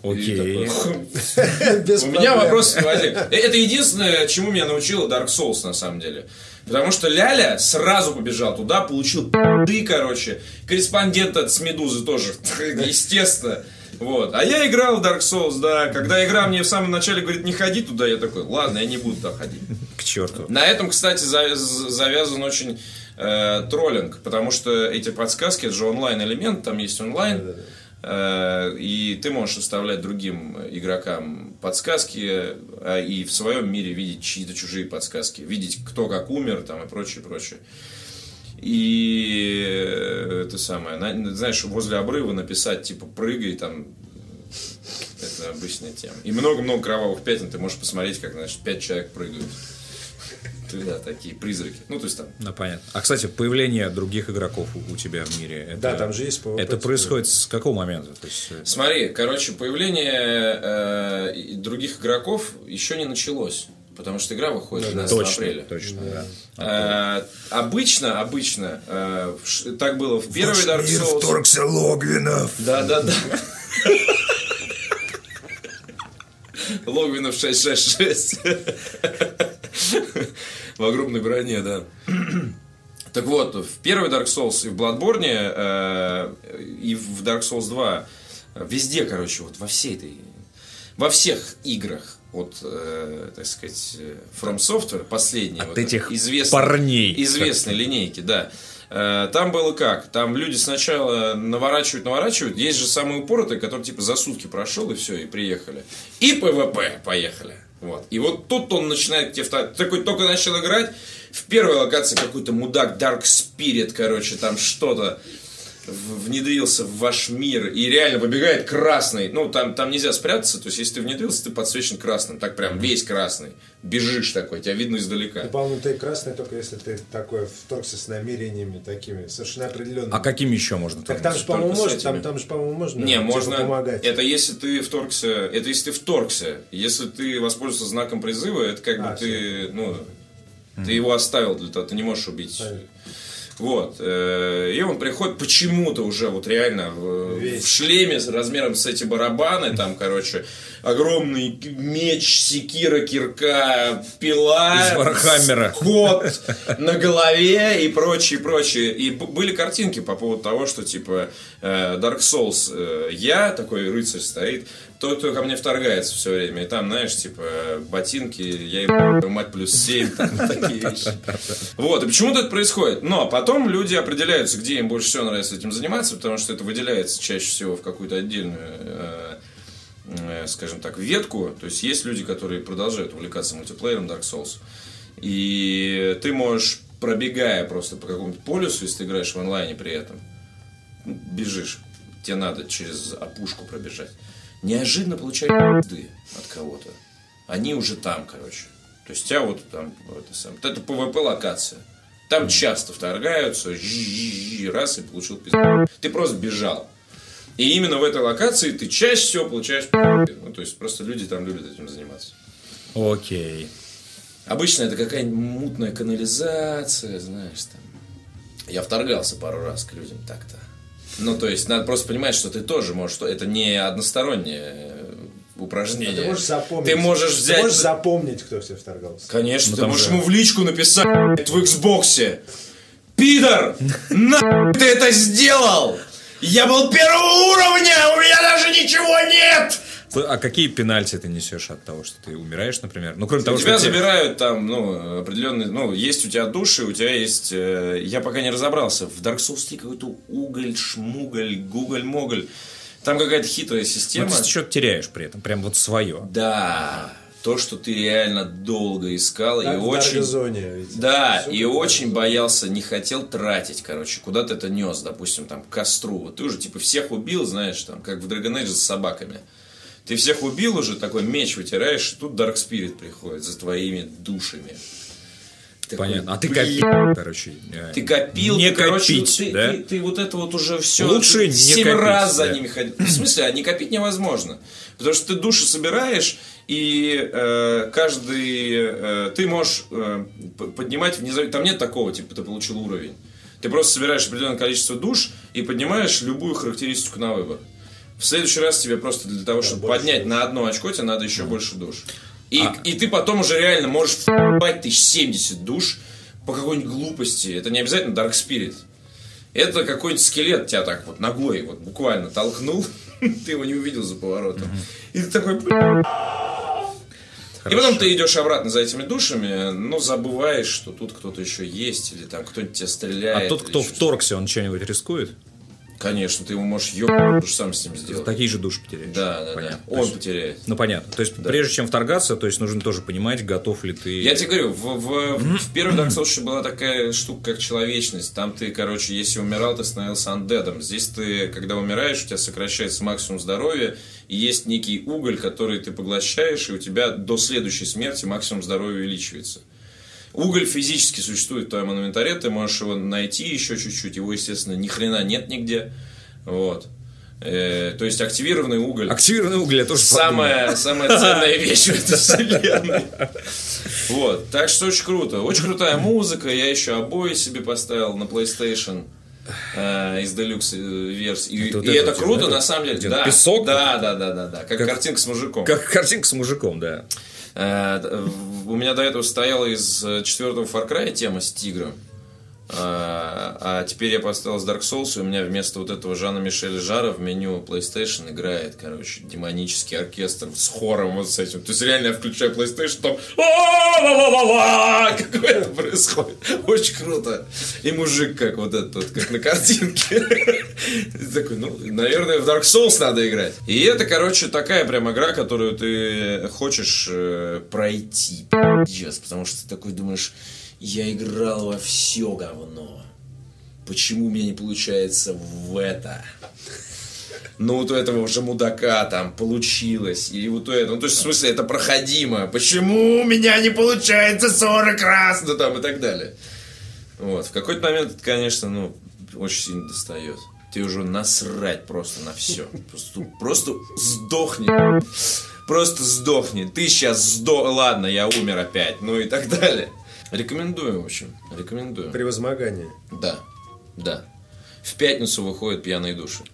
[0.02, 0.68] Окей.
[1.84, 3.16] Без У меня вопрос возник.
[3.16, 6.26] Э, Это единственное, чему меня научил Dark Souls, на самом деле.
[6.66, 10.40] Потому что Ляля сразу побежал туда, получил пи***ды, короче.
[10.66, 12.34] Корреспондент от с Медузы тоже,
[12.84, 13.64] естественно.
[13.98, 14.34] Вот.
[14.34, 15.88] А я играл в Dark Souls, да.
[15.88, 18.98] Когда игра мне в самом начале говорит, не ходи туда, я такой, ладно, я не
[18.98, 19.62] буду туда ходить.
[19.96, 20.44] К черту.
[20.48, 22.78] На этом, кстати, завязан очень
[23.16, 27.54] э, троллинг, потому что эти подсказки, это же онлайн-элемент, там есть онлайн, э,
[28.02, 34.84] и ты можешь оставлять другим игрокам подсказки, а и в своем мире видеть чьи-то чужие
[34.86, 37.58] подсказки, видеть, кто как умер, там и прочее, прочее.
[38.60, 43.86] И э, это самое, на- знаешь, возле обрыва написать, типа, прыгай, там,
[45.20, 46.14] это обычная тема.
[46.24, 49.44] И много-много кровавых пятен ты можешь посмотреть, как, значит, пять человек прыгают.
[50.70, 51.76] Ты, да, такие призраки.
[51.88, 52.82] Ну, то есть там Ну, понятно.
[52.92, 55.66] А, кстати, появление других игроков у, у тебя в мире.
[55.72, 56.60] Это, Да, там же есть PvP.
[56.60, 58.08] Это происходит с какого момента?
[58.20, 63.68] То есть, э, Смотри, короче, появление э, других игроков еще не началось.
[63.96, 65.62] Потому что игра выходит 12 точно, апреля.
[65.62, 66.00] точно,
[66.56, 67.22] да.
[67.22, 71.18] Э, обычно, обычно, э, ш- так было в первый Dark Souls.
[71.18, 72.50] вторгся Логвинов.
[72.58, 73.12] Да, да, да.
[76.86, 78.38] Логвинов 666.
[80.78, 81.84] В огромной броне, да.
[83.12, 86.34] Так вот, в первый Dark Souls и в Bloodborne, э,
[86.82, 88.06] и в Dark Souls 2,
[88.54, 90.16] э, везде, короче, вот во всей этой,
[90.98, 96.52] во всех играх от, э, так сказать, э, From Software, последней, От вот этих известной-
[96.52, 97.14] парней.
[97.24, 98.52] известной линейки, да.
[98.90, 100.08] Э, Там было как?
[100.08, 102.56] Там люди сначала наворачивают, наворачивают.
[102.56, 105.84] Есть же самые упоротые, которые типа за сутки прошел и все, и приехали.
[106.20, 107.56] И ПВП поехали.
[107.80, 108.06] Вот.
[108.10, 110.92] И вот тут он начинает тебе такой только начал играть.
[111.30, 115.20] В первой локации какой-то мудак Dark Spirit, короче, там что-то
[115.86, 119.28] внедрился в ваш мир и реально выбегает красный.
[119.28, 122.38] Ну, там, там нельзя спрятаться, то есть, если ты внедрился, ты подсвечен красным.
[122.38, 123.52] Так прям весь красный.
[123.82, 125.44] Бежишь такой, тебя видно издалека.
[125.44, 130.12] Ну, по-моему, ты красный только если ты такой вторгся с намерениями такими, совершенно определенными.
[130.12, 131.02] А какими еще можно?
[131.02, 131.34] Так там?
[131.34, 133.56] же, по-моему, можно, там, там же, по-моему, можно Не, типа, можно.
[133.56, 134.04] помогать.
[134.04, 135.28] Это если ты вторгся.
[135.28, 136.60] Это если ты вторгся.
[136.70, 139.96] Если ты воспользовался знаком призыва, это как бы А, ты, ну,
[140.84, 142.58] ты его оставил для того, ты не можешь убить.
[142.58, 142.80] Понятно.
[143.58, 143.96] Вот.
[144.00, 146.92] э, И он приходит почему-то уже вот реально
[147.38, 147.64] Весь.
[147.64, 150.44] в шлеме с размером с эти барабаны, там, короче,
[150.86, 155.74] огромный меч, секира, кирка, пила, Из Вархаммера.
[155.76, 156.40] кот
[156.78, 158.92] на голове и прочее, прочее.
[158.92, 161.28] И были картинки по поводу того, что типа
[161.60, 164.68] э, Dark Souls э, я, такой рыцарь стоит,
[165.00, 166.62] тот, кто ко мне вторгается все время.
[166.62, 167.42] И там, знаешь, типа
[167.88, 171.10] ботинки, я ебу, мать плюс 7, там такие вещи.
[171.76, 173.02] Вот, и почему-то это происходит.
[173.02, 177.20] Но потом люди определяются, где им больше всего нравится этим заниматься, потому что это выделяется
[177.20, 179.34] чаще всего в какую-то отдельную э,
[180.46, 181.54] скажем так, ветку.
[181.60, 184.58] То есть есть люди, которые продолжают увлекаться мультиплеером Dark Souls.
[185.20, 190.20] И ты можешь, пробегая просто по какому-то полюсу, если ты играешь в онлайне при этом,
[191.04, 191.78] ну, бежишь,
[192.22, 194.10] тебе надо через опушку пробежать.
[194.62, 195.84] Неожиданно получаешь
[196.38, 196.88] от кого-то.
[197.46, 198.64] Они уже там, короче.
[199.06, 201.78] То есть у тебя вот там, это, сам, это PvP локация.
[202.28, 203.70] Там часто вторгаются,
[204.72, 205.86] раз и получил пизду.
[206.00, 206.90] Ты просто бежал.
[207.56, 209.88] И именно в этой локации ты чаще всего получаешь.
[209.92, 212.32] Ну, то есть просто люди там любят этим заниматься.
[212.94, 213.68] Окей.
[214.46, 217.80] Обычно это какая-нибудь мутная канализация, знаешь, там.
[218.68, 220.56] Я вторгался пару раз к людям так-то.
[221.18, 225.14] Ну, то есть, надо просто понимать, что ты тоже можешь, что это не одностороннее э,
[225.56, 226.22] упражнение.
[226.22, 226.86] Ты можешь запомнить.
[226.92, 227.62] Ты можешь Ты взять...
[227.62, 229.28] можешь запомнить, кто все вторгался.
[229.28, 231.06] Конечно, Ну, ты можешь же- ему в личку написать
[231.48, 232.40] в Xbox.
[233.16, 233.76] Пидор!
[234.10, 235.98] На ты это сделал?
[236.40, 239.80] Я был первого уровня, у меня даже ничего нет!
[240.14, 243.14] А какие пенальти ты несешь от того, что ты умираешь, например?
[243.16, 246.84] Ну, кроме того, тебя что тебе- забирают там, ну, определенные, ну, есть у тебя души,
[246.84, 251.56] у тебя есть, э, я пока не разобрался, в Dark Souls есть какой-то уголь, шмуголь,
[251.56, 252.46] гуголь-моголь.
[253.04, 254.30] Там какая-то хитрая Ну, система.
[254.30, 256.20] ты что-то теряешь при этом, прям вот свое.
[256.30, 257.12] Да,
[257.46, 260.10] то, что ты реально долго искал Как и в очень...
[260.14, 260.98] Даргозоне, ведь.
[260.98, 265.62] Да, Всё и очень боялся, не хотел тратить, короче, куда ты это нес, допустим, там,
[265.62, 266.18] к костру.
[266.18, 269.38] Вот ты уже, типа, всех убил, знаешь, там, как в Dragon Age с собаками.
[270.06, 274.76] Ты всех убил уже, такой меч вытираешь, и тут Dark Spirit приходит за твоими душами.
[275.88, 276.32] Такой, Понятно.
[276.34, 277.54] А ты «Блин, копил, короче.
[277.72, 279.70] э, Ты копил, Не ты, короче, копить, ты, да?
[279.70, 282.54] ты- ты вот это вот уже все Лучше не семь копить, раз за да.
[282.54, 282.94] ними ходил.
[282.98, 284.58] В смысле, а не копить невозможно.
[284.98, 288.70] Потому что ты души собираешь, и э, каждый...
[288.72, 290.24] э, ты можешь э,
[290.76, 291.46] поднимать внизу...
[291.48, 293.14] Там нет такого, типа, ты получил уровень.
[293.60, 297.58] Ты просто собираешь определенное количество душ и поднимаешь любую характеристику на выбор.
[298.18, 301.24] В следующий раз тебе просто для того, чтобы больше поднять на одно очко, тебе надо
[301.24, 302.04] еще больше душ.
[302.50, 302.74] И, А.
[302.84, 305.98] и ты потом уже реально можешь в***бать тысяч 70 душ
[306.46, 307.52] по какой-нибудь глупости.
[307.52, 308.74] Это не обязательно Dark Spirit.
[309.52, 312.84] Это какой-нибудь скелет тебя так вот ногой вот буквально толкнул,
[313.20, 314.68] ты его не увидел за поворотом.
[315.12, 315.58] И ты такой...
[317.68, 317.76] «Бля».
[317.76, 322.12] И потом ты идешь обратно за этими душами, но забываешь, что тут кто-то еще есть,
[322.12, 323.46] или там кто-нибудь тебя стреляет.
[323.46, 325.30] А тот, кто вторгся, он что-нибудь рискует?
[325.98, 328.24] Конечно, ты его можешь что сам с ним сделать.
[328.24, 329.14] Такие же души потеряешь.
[329.14, 329.80] Да, да, Понятно.
[329.86, 329.92] да.
[329.92, 330.58] Он есть- потеряет.
[330.66, 331.12] Ну, понятно.
[331.12, 334.20] То есть, прежде чем вторгаться, то есть, нужно тоже понимать, готов ли ты...
[334.22, 338.34] Я тебе говорю, в, в, в первой Dark Souls была такая штука, как человечность.
[338.34, 340.82] Там ты, короче, если умирал, ты становился андедом.
[340.82, 343.96] Здесь ты, когда умираешь, у тебя сокращается максимум здоровья,
[344.28, 348.96] и есть некий уголь, который ты поглощаешь, и у тебя до следующей смерти максимум здоровья
[348.98, 349.60] увеличивается.
[350.36, 354.16] Уголь физически существует в твоем инвентаре, ты можешь его найти еще чуть-чуть.
[354.16, 355.92] Его, естественно, ни хрена нет нигде.
[356.44, 356.88] Вот.
[357.40, 359.10] Э, то есть активированный уголь.
[359.10, 360.26] Активированный уголь, я тоже подумал.
[360.30, 363.02] Самая, самая ценная вещь в этой вселенной.
[364.08, 365.40] Вот, так что очень круто.
[365.40, 366.48] Очень крутая музыка.
[366.48, 369.04] Я еще обои себе поставил на PlayStation
[369.74, 371.52] э, из Deluxe э, версии.
[371.52, 372.50] И, Это вот и это это круто, да?
[372.52, 372.98] на самом деле.
[373.08, 373.66] Да, песок?
[373.66, 374.64] Да, да, да, да, да.
[374.64, 375.64] Как, Как- картинка с мужиком.
[375.64, 377.04] Как картинка с мужиком, да.
[377.56, 378.28] Э,
[378.66, 381.92] У меня до этого стояла из э, четвертого Far Cry тема с тигром.
[382.68, 386.38] А, а теперь я поставил с Dark Souls, и у меня вместо вот этого Жана
[386.38, 391.62] Мишеля Жара в меню PlayStation играет, короче, демонический оркестр с хором вот с этим.
[391.62, 393.16] То есть реально я включаю PlayStation, там
[395.16, 396.36] какое это происходит.
[396.66, 397.46] Очень круто.
[397.82, 400.20] И мужик как вот этот, вот, как на картинке.
[401.32, 403.54] Такой, ну, наверное, в Dark Souls надо играть.
[403.66, 408.46] И это, короче, такая прям игра, которую ты хочешь э, пройти.
[408.50, 410.32] Пиздец, потому что ты такой думаешь,
[410.80, 413.02] я играл во все говно.
[413.86, 416.24] Почему у меня не получается в это?
[417.58, 420.30] Ну, вот у этого уже мудака там получилось.
[420.30, 420.96] Или вот у этого.
[420.96, 422.46] Ну, то есть, в смысле, это проходимо.
[422.48, 425.42] Почему у меня не получается 40 раз?
[425.46, 426.34] Ну, там и так далее.
[427.18, 427.46] Вот.
[427.46, 428.96] В какой-то момент это, конечно, ну,
[429.36, 430.36] очень сильно достает.
[430.74, 432.68] Ты уже насрать просто на все.
[432.90, 434.68] Просто, просто сдохни.
[435.66, 436.64] Просто сдохни.
[436.64, 437.74] Ты сейчас сдох...
[437.74, 439.00] Ладно, я умер опять.
[439.00, 439.88] Ну и так далее.
[440.30, 441.36] Рекомендую, в общем.
[441.56, 442.10] Рекомендую.
[442.10, 442.90] Превозмогание.
[443.20, 443.38] Да.
[443.96, 444.24] Да.
[444.82, 446.44] В пятницу выходят пьяные души.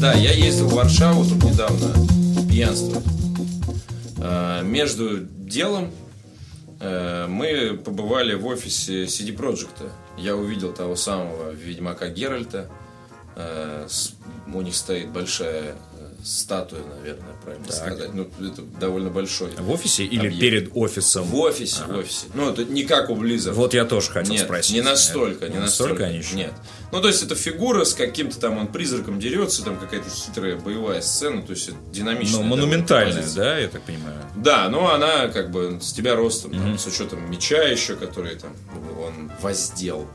[0.00, 1.92] Да, я ездил в Варшаву тут недавно
[2.48, 3.04] пьянствовать.
[4.18, 5.90] А, Между делом
[6.80, 9.90] э, мы побывали в офисе CD Projekt.
[10.16, 12.70] Я увидел того самого Ведьмака Геральта.
[13.36, 14.14] Э, с-
[14.52, 18.12] У них стоит большая э, статуя, наверное, правильно сказать.
[18.12, 19.50] Ну, это довольно большой.
[19.56, 20.40] В офисе или Объект.
[20.40, 21.24] перед офисом?
[21.24, 22.26] В офисе, в офисе.
[22.34, 23.52] Ну, это не как у Blizzard.
[23.52, 24.74] Вот я тоже хотел Нет, спросить.
[24.74, 26.04] не настолько, не Не настолько.
[26.04, 26.34] они еще?
[26.34, 26.52] Нет.
[26.92, 31.00] Ну, то есть, это фигура с каким-то там, он призраком дерется, там какая-то хитрая боевая
[31.00, 32.38] сцена, то есть, это динамичная.
[32.38, 34.16] Но довольно монументальная, да, я так понимаю?
[34.36, 38.52] Да, но она как бы с тебя ростом, там, с учетом меча еще, который там
[39.00, 40.08] он воздел.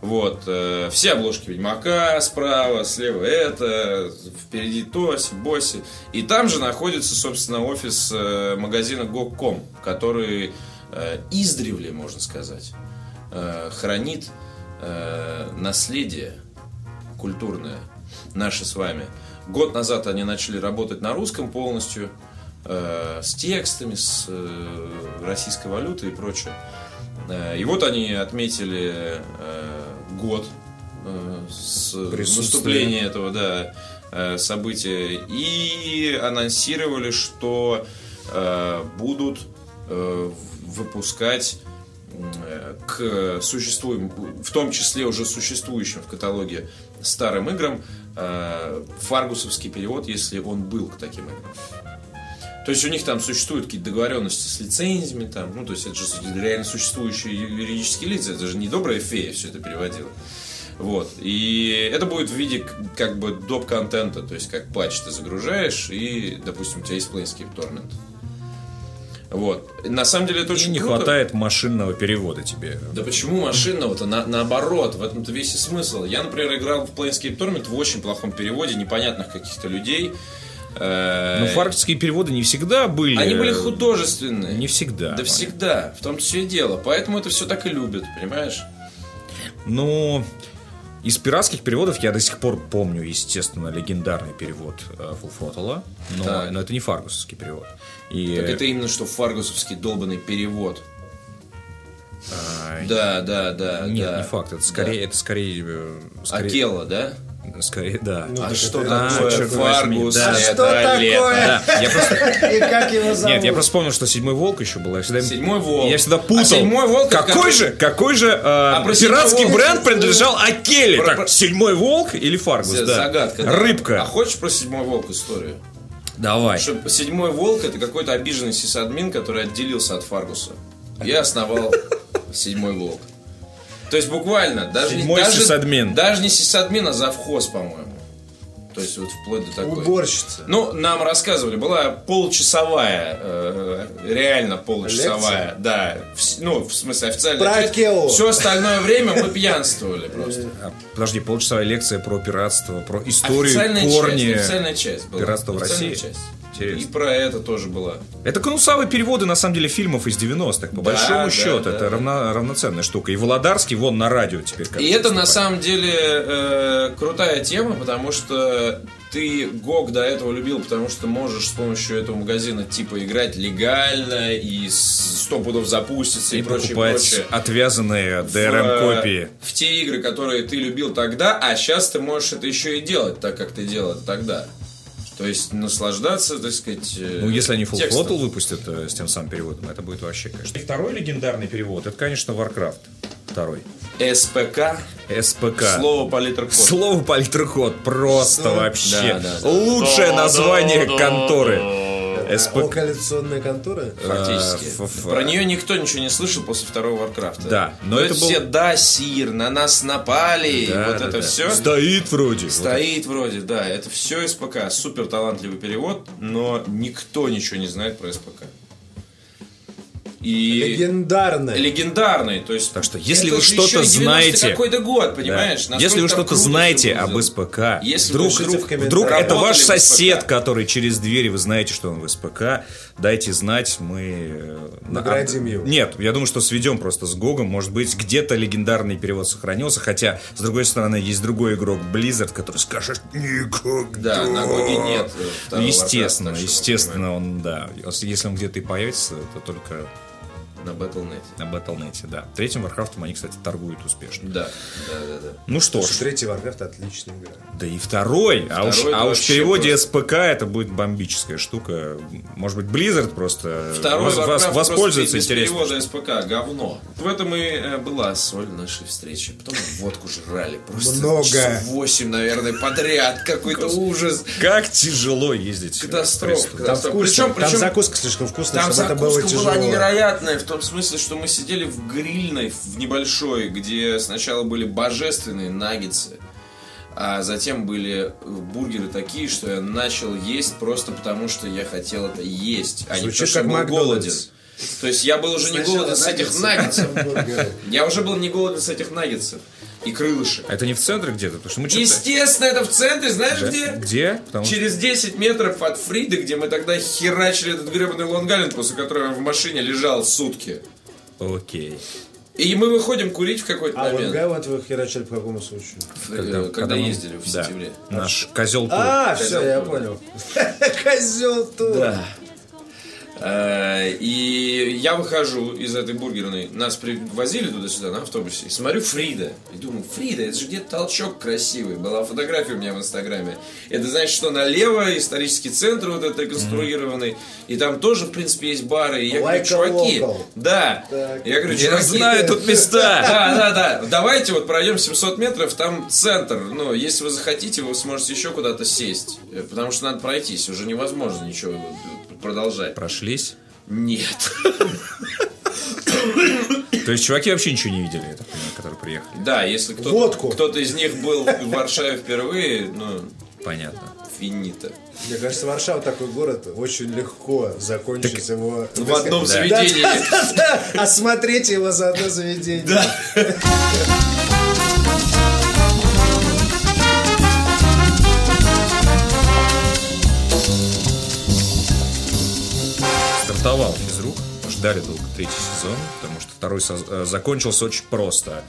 [0.00, 4.12] Вот, э, все обложки Ведьмака справа, слева это,
[4.46, 5.82] впереди Тоси, Босси.
[6.12, 10.52] И там же находится, собственно, офис э, магазина GOG.com, который
[10.92, 12.72] э, издревле, можно сказать,
[13.32, 14.28] э, хранит
[14.80, 16.34] э, наследие
[17.18, 17.78] культурное
[18.34, 19.06] наше с вами.
[19.48, 22.10] Год назад они начали работать на русском полностью,
[22.64, 24.90] э, с текстами, с э,
[25.22, 26.54] российской валютой и прочее.
[27.28, 29.22] Э, и вот они отметили э,
[30.20, 30.46] год
[31.04, 33.74] э, с наступления этого да,
[34.12, 37.86] э, события и анонсировали, что
[38.32, 39.40] э, будут
[39.88, 41.60] выпускать
[42.86, 44.08] к существуем,
[44.40, 46.68] в том числе уже существующим в каталоге
[47.02, 47.82] старым играм,
[49.00, 51.99] фаргусовский перевод, если он был к таким играм.
[52.66, 55.94] То есть у них там существуют какие-то договоренности с лицензиями, там, ну, то есть это
[55.96, 60.08] же реально существующие юридические лица, это же не добрая фея все это переводила.
[60.78, 61.10] Вот.
[61.20, 62.64] И это будет в виде
[62.96, 67.54] как бы доп-контента, то есть как патч ты загружаешь, и, допустим, у тебя есть Planescape
[67.56, 67.90] Torment.
[69.30, 69.88] Вот.
[69.88, 70.96] На самом деле это И очень не круто.
[70.96, 72.80] хватает машинного перевода тебе.
[72.92, 74.04] Да почему машинного-то?
[74.06, 76.04] На- наоборот, в этом-то весь и смысл.
[76.04, 80.12] Я, например, играл в Planescape Torment в очень плохом переводе непонятных каких-то людей.
[80.76, 83.16] Э, Но фаргские переводы не всегда были...
[83.16, 84.56] Они были художественные.
[84.56, 85.12] Не всегда.
[85.12, 85.94] Да всегда.
[85.98, 86.76] В том-то все и дело.
[86.76, 88.60] Поэтому это все так и любят, понимаешь?
[89.66, 90.24] Ну,
[91.02, 95.82] из пиратских переводов я до сих пор помню, естественно, легендарный перевод э, Full Throttle,
[96.16, 96.50] но, Так.
[96.50, 97.66] но это не фаргусовский перевод.
[98.10, 100.82] И, Так это именно что фаргусовский долбанный перевод.
[102.32, 103.86] а, Да, да, да.
[103.88, 104.18] Нет, да.
[104.18, 104.52] не факт.
[104.52, 107.14] Это скорее, это скорее, э, скорее, Акела, да?
[107.60, 108.26] Скорее, да.
[108.28, 110.14] Ну, а что это- А, такое возьми, Фаргус?
[110.14, 110.30] да.
[110.32, 111.62] это Что такое?
[111.66, 112.14] Да, я просто,
[112.48, 113.34] И как его зовут?
[113.34, 114.96] нет, я просто вспомнил, что седьмой волк еще был.
[114.96, 115.90] Я всегда, Седьмой волк.
[115.90, 116.44] Я всегда А путал.
[116.44, 120.98] седьмой волк какой который- же, какой же э, про седьмой пиратский волк- бренд принадлежал Акеле?
[121.02, 122.70] Про- Так, седьмой волк или Фаргус?
[122.80, 122.94] Да.
[122.94, 123.42] Загадка.
[123.42, 123.52] да.
[123.52, 124.02] Рыбка.
[124.02, 125.56] А хочешь про седьмой волк историю?
[126.16, 126.58] Давай.
[126.58, 130.50] Что седьмой волк это какой-то обиженный сисадмин, который отделился от Фаргуса.
[131.04, 131.74] И основал
[132.32, 133.00] седьмой волк.
[133.90, 135.94] То есть буквально, даже, не- Седьмой даже, сисадмин.
[135.94, 137.86] даже не сисадмин, а завхоз, по-моему.
[138.72, 139.82] То есть вот вплоть до такой.
[139.82, 140.42] Уборщица.
[140.46, 147.64] Ну, нам рассказывали, была получасовая, э, реально получасовая, да, вс- ну, в смысле официальная Про
[147.64, 148.08] Акелу.
[148.08, 150.42] Все остальное время мы пьянствовали просто.
[150.62, 154.18] А, Подожди, полчасовая лекция про пиратство, про историю, Официальная корни.
[154.20, 155.20] часть, официальная часть была.
[155.20, 155.94] пиратства в России.
[155.94, 156.18] часть.
[156.64, 156.88] Интересно.
[156.88, 157.96] И про это тоже была.
[158.24, 160.68] Это конусовые переводы, на самом деле, фильмов из 90-х.
[160.68, 161.88] По Да, большому да, счету, да, это да.
[161.90, 163.12] равно- равноценная штука.
[163.12, 164.66] И Володарский вон на радио теперь.
[164.66, 165.28] И кажется, это на выступает.
[165.28, 171.48] самом деле э, крутая тема, потому что ты ГОГ до этого любил, потому что можешь
[171.48, 177.24] с помощью этого магазина типа играть легально и сто пудов запуститься и, И прочее, прочее.
[177.30, 179.22] отвязанные В, DRM-копии.
[179.24, 182.80] э, В те игры, которые ты любил тогда, а сейчас ты можешь это еще и
[182.80, 184.46] делать, так как ты делал это тогда.
[185.20, 188.06] То есть наслаждаться, так сказать, э, Ну, если они Full текстом.
[188.06, 190.56] Throttle выпустят э, с тем самым переводом, это будет вообще, конечно.
[190.56, 192.78] И второй легендарный перевод, это, конечно, Warcraft.
[193.26, 193.58] Второй.
[194.14, 194.78] СПК,
[195.20, 195.62] СПК.
[195.78, 196.54] слово политрокод.
[196.54, 199.48] Слово политроход просто Слово- вообще Да, да, да.
[199.50, 201.58] лучшее название конторы.
[202.38, 202.70] СПК.
[202.70, 203.86] Коалиционная контора?
[204.02, 204.64] Фактически.
[204.64, 207.48] Э, ф- ф- Про нее никто ничего не слышал после второго Варкрафта.
[207.48, 211.04] Да, но но это это был- все да, Сир, на нас напали, Да, вот да,
[211.08, 211.22] это да.
[211.22, 211.50] все.
[211.50, 212.50] Стоит вроде.
[212.50, 214.70] Стоит вроде, да, это все СПК.
[214.70, 218.44] Супер талантливый перевод, но никто ничего не знает про СПК.
[220.22, 221.56] И Легендарная.
[221.56, 222.72] легендарный, то есть.
[222.74, 225.14] Так что, если вы что-то еще и 90 знаете- какой-то год, Да.
[225.14, 225.60] понимаешь?
[225.68, 227.18] Насколько Если вы что-то знаете об.
[227.22, 228.86] СПК, Если вдруг, вы Пишите в комментариях.
[228.86, 232.64] вдруг это ваш сосед, который через дверь, вы знаете, что он в СПК,
[232.98, 234.02] дайте знать, мы...
[234.02, 235.66] э, Наградим его.
[235.66, 240.20] Нет, я думаю, что сведем просто с Гогом, может быть, где-то легендарный перевод сохранился, хотя,
[240.34, 244.24] с другой стороны, есть другой игрок Blizzard, который скажет никогда.
[244.24, 245.10] Да, на Гоге нет.
[245.52, 247.70] э, естественно, естественно, он, да.
[248.02, 249.86] Если он где-то и появится, то только
[250.64, 251.22] на Battle.net.
[251.38, 252.26] На Battle.net, да.
[252.36, 254.28] Третьим Warcraft они, кстати, торгуют успешно.
[254.30, 254.48] Да,
[254.88, 255.28] да, да, да.
[255.46, 257.30] Ну что ж, Третий Warcraft отличная игра.
[257.58, 258.46] да и второй.
[258.50, 259.86] а уж, Второй а уж в вообще переводе просто.
[259.88, 261.98] СПК это будет бомбическая штука.
[262.36, 265.54] Может быть, Blizzard просто Второй вос- Warcraft воспользуется интересно.
[265.56, 266.80] перевода СПК, говно.
[266.96, 269.32] В этом и э, была соль нашей встречи.
[269.32, 270.58] Потом водку жрали.
[270.66, 271.24] Просто Много.
[271.24, 273.22] часов восемь, наверное, подряд.
[273.24, 274.24] Какой-то ужас.
[274.40, 275.78] Как тяжело ездить.
[275.80, 276.48] Катастрофа.
[276.56, 276.64] в.
[276.64, 277.00] Там вкусно.
[277.00, 279.52] Причем, Там причем закуска слишком вкусная, Там чтобы это было закуска тяжело.
[279.52, 284.64] была невероятная, в том смысле, что мы сидели в грильной, в небольшой, где сначала были
[284.64, 286.18] божественные наггетсы,
[286.96, 292.22] а затем были бургеры такие, что я начал есть просто потому, что я хотел это
[292.22, 293.86] есть, а не Звучит потому, что как был Макдональдс.
[293.86, 294.12] голоден.
[294.80, 296.88] То есть я был уже не голоден с этих наггетсов.
[297.68, 299.40] Я уже был не голоден с этих наггетсов
[299.84, 300.44] и крылышек.
[300.48, 301.36] А Это не в центре где-то?
[301.38, 303.48] Потому что мы Естественно, это в центре, знаешь Да.
[303.48, 303.66] где?
[303.76, 304.20] Где?
[304.26, 309.06] Потому Через 10 метров от Фриды, где мы тогда херачили этот гребаный Лонг-Айленд, после которого
[309.06, 310.60] я в машине лежал сутки.
[311.18, 311.78] Окей.
[312.36, 314.12] И мы выходим курить в какой-то А вот момент.
[314.12, 315.76] Гайвот вы херачили по какому случаю?
[316.08, 317.72] Когда, когда мы- ездили в да, сентябре.
[317.90, 318.72] Наш козел тур.
[318.78, 320.00] А, Козел все, я понял.
[320.84, 321.74] Козел тур.
[321.76, 322.04] Да.
[323.20, 329.32] Э, И я выхожу из этой бургерной, нас привозили туда-сюда на автобусе, и смотрю Фрида.
[329.54, 331.76] И думаю, Фрида, это же где-то толчок красивый.
[331.76, 333.36] Была фотография у меня в Инстаграме.
[333.68, 337.16] Это значит, что налево исторический центр вот этот реконструированный,
[337.48, 339.04] и там тоже, в принципе, есть бары.
[339.04, 340.16] И я говорю, Like a чуваки, local.
[340.34, 340.86] да.
[340.90, 341.26] Так.
[341.26, 343.02] Я говорю, Я чуваки, знаю тут места.
[343.02, 343.86] да, да, да.
[343.90, 346.38] Давайте вот пройдем 700 метров, там центр.
[346.40, 349.18] Ну, если вы захотите, вы сможете еще куда-то сесть.
[349.32, 351.52] Э, Потому что надо пройтись, уже невозможно ничего
[352.20, 352.74] продолжать.
[352.74, 353.34] Прошлись.
[353.66, 354.32] Нет.
[356.86, 359.22] То есть чуваки вообще ничего не видели, я так понимаю, которые приехали.
[359.24, 363.02] Да, если кто-то, кто-то из них был в Варшаве впервые, ну,
[363.44, 363.92] Понятно.
[364.18, 364.72] финита.
[365.08, 368.66] Мне кажется, Варшава такой город, очень легко закончить его...
[368.74, 369.26] В одном Да.
[369.28, 369.82] заведении.
[370.36, 372.64] Да, Осмотреть его за одно заведение.
[372.66, 372.84] Да.
[383.40, 384.14] Стартовал физрук,
[384.50, 388.44] ждали долго третий сезон, потому что второй соз- э, закончился очень просто.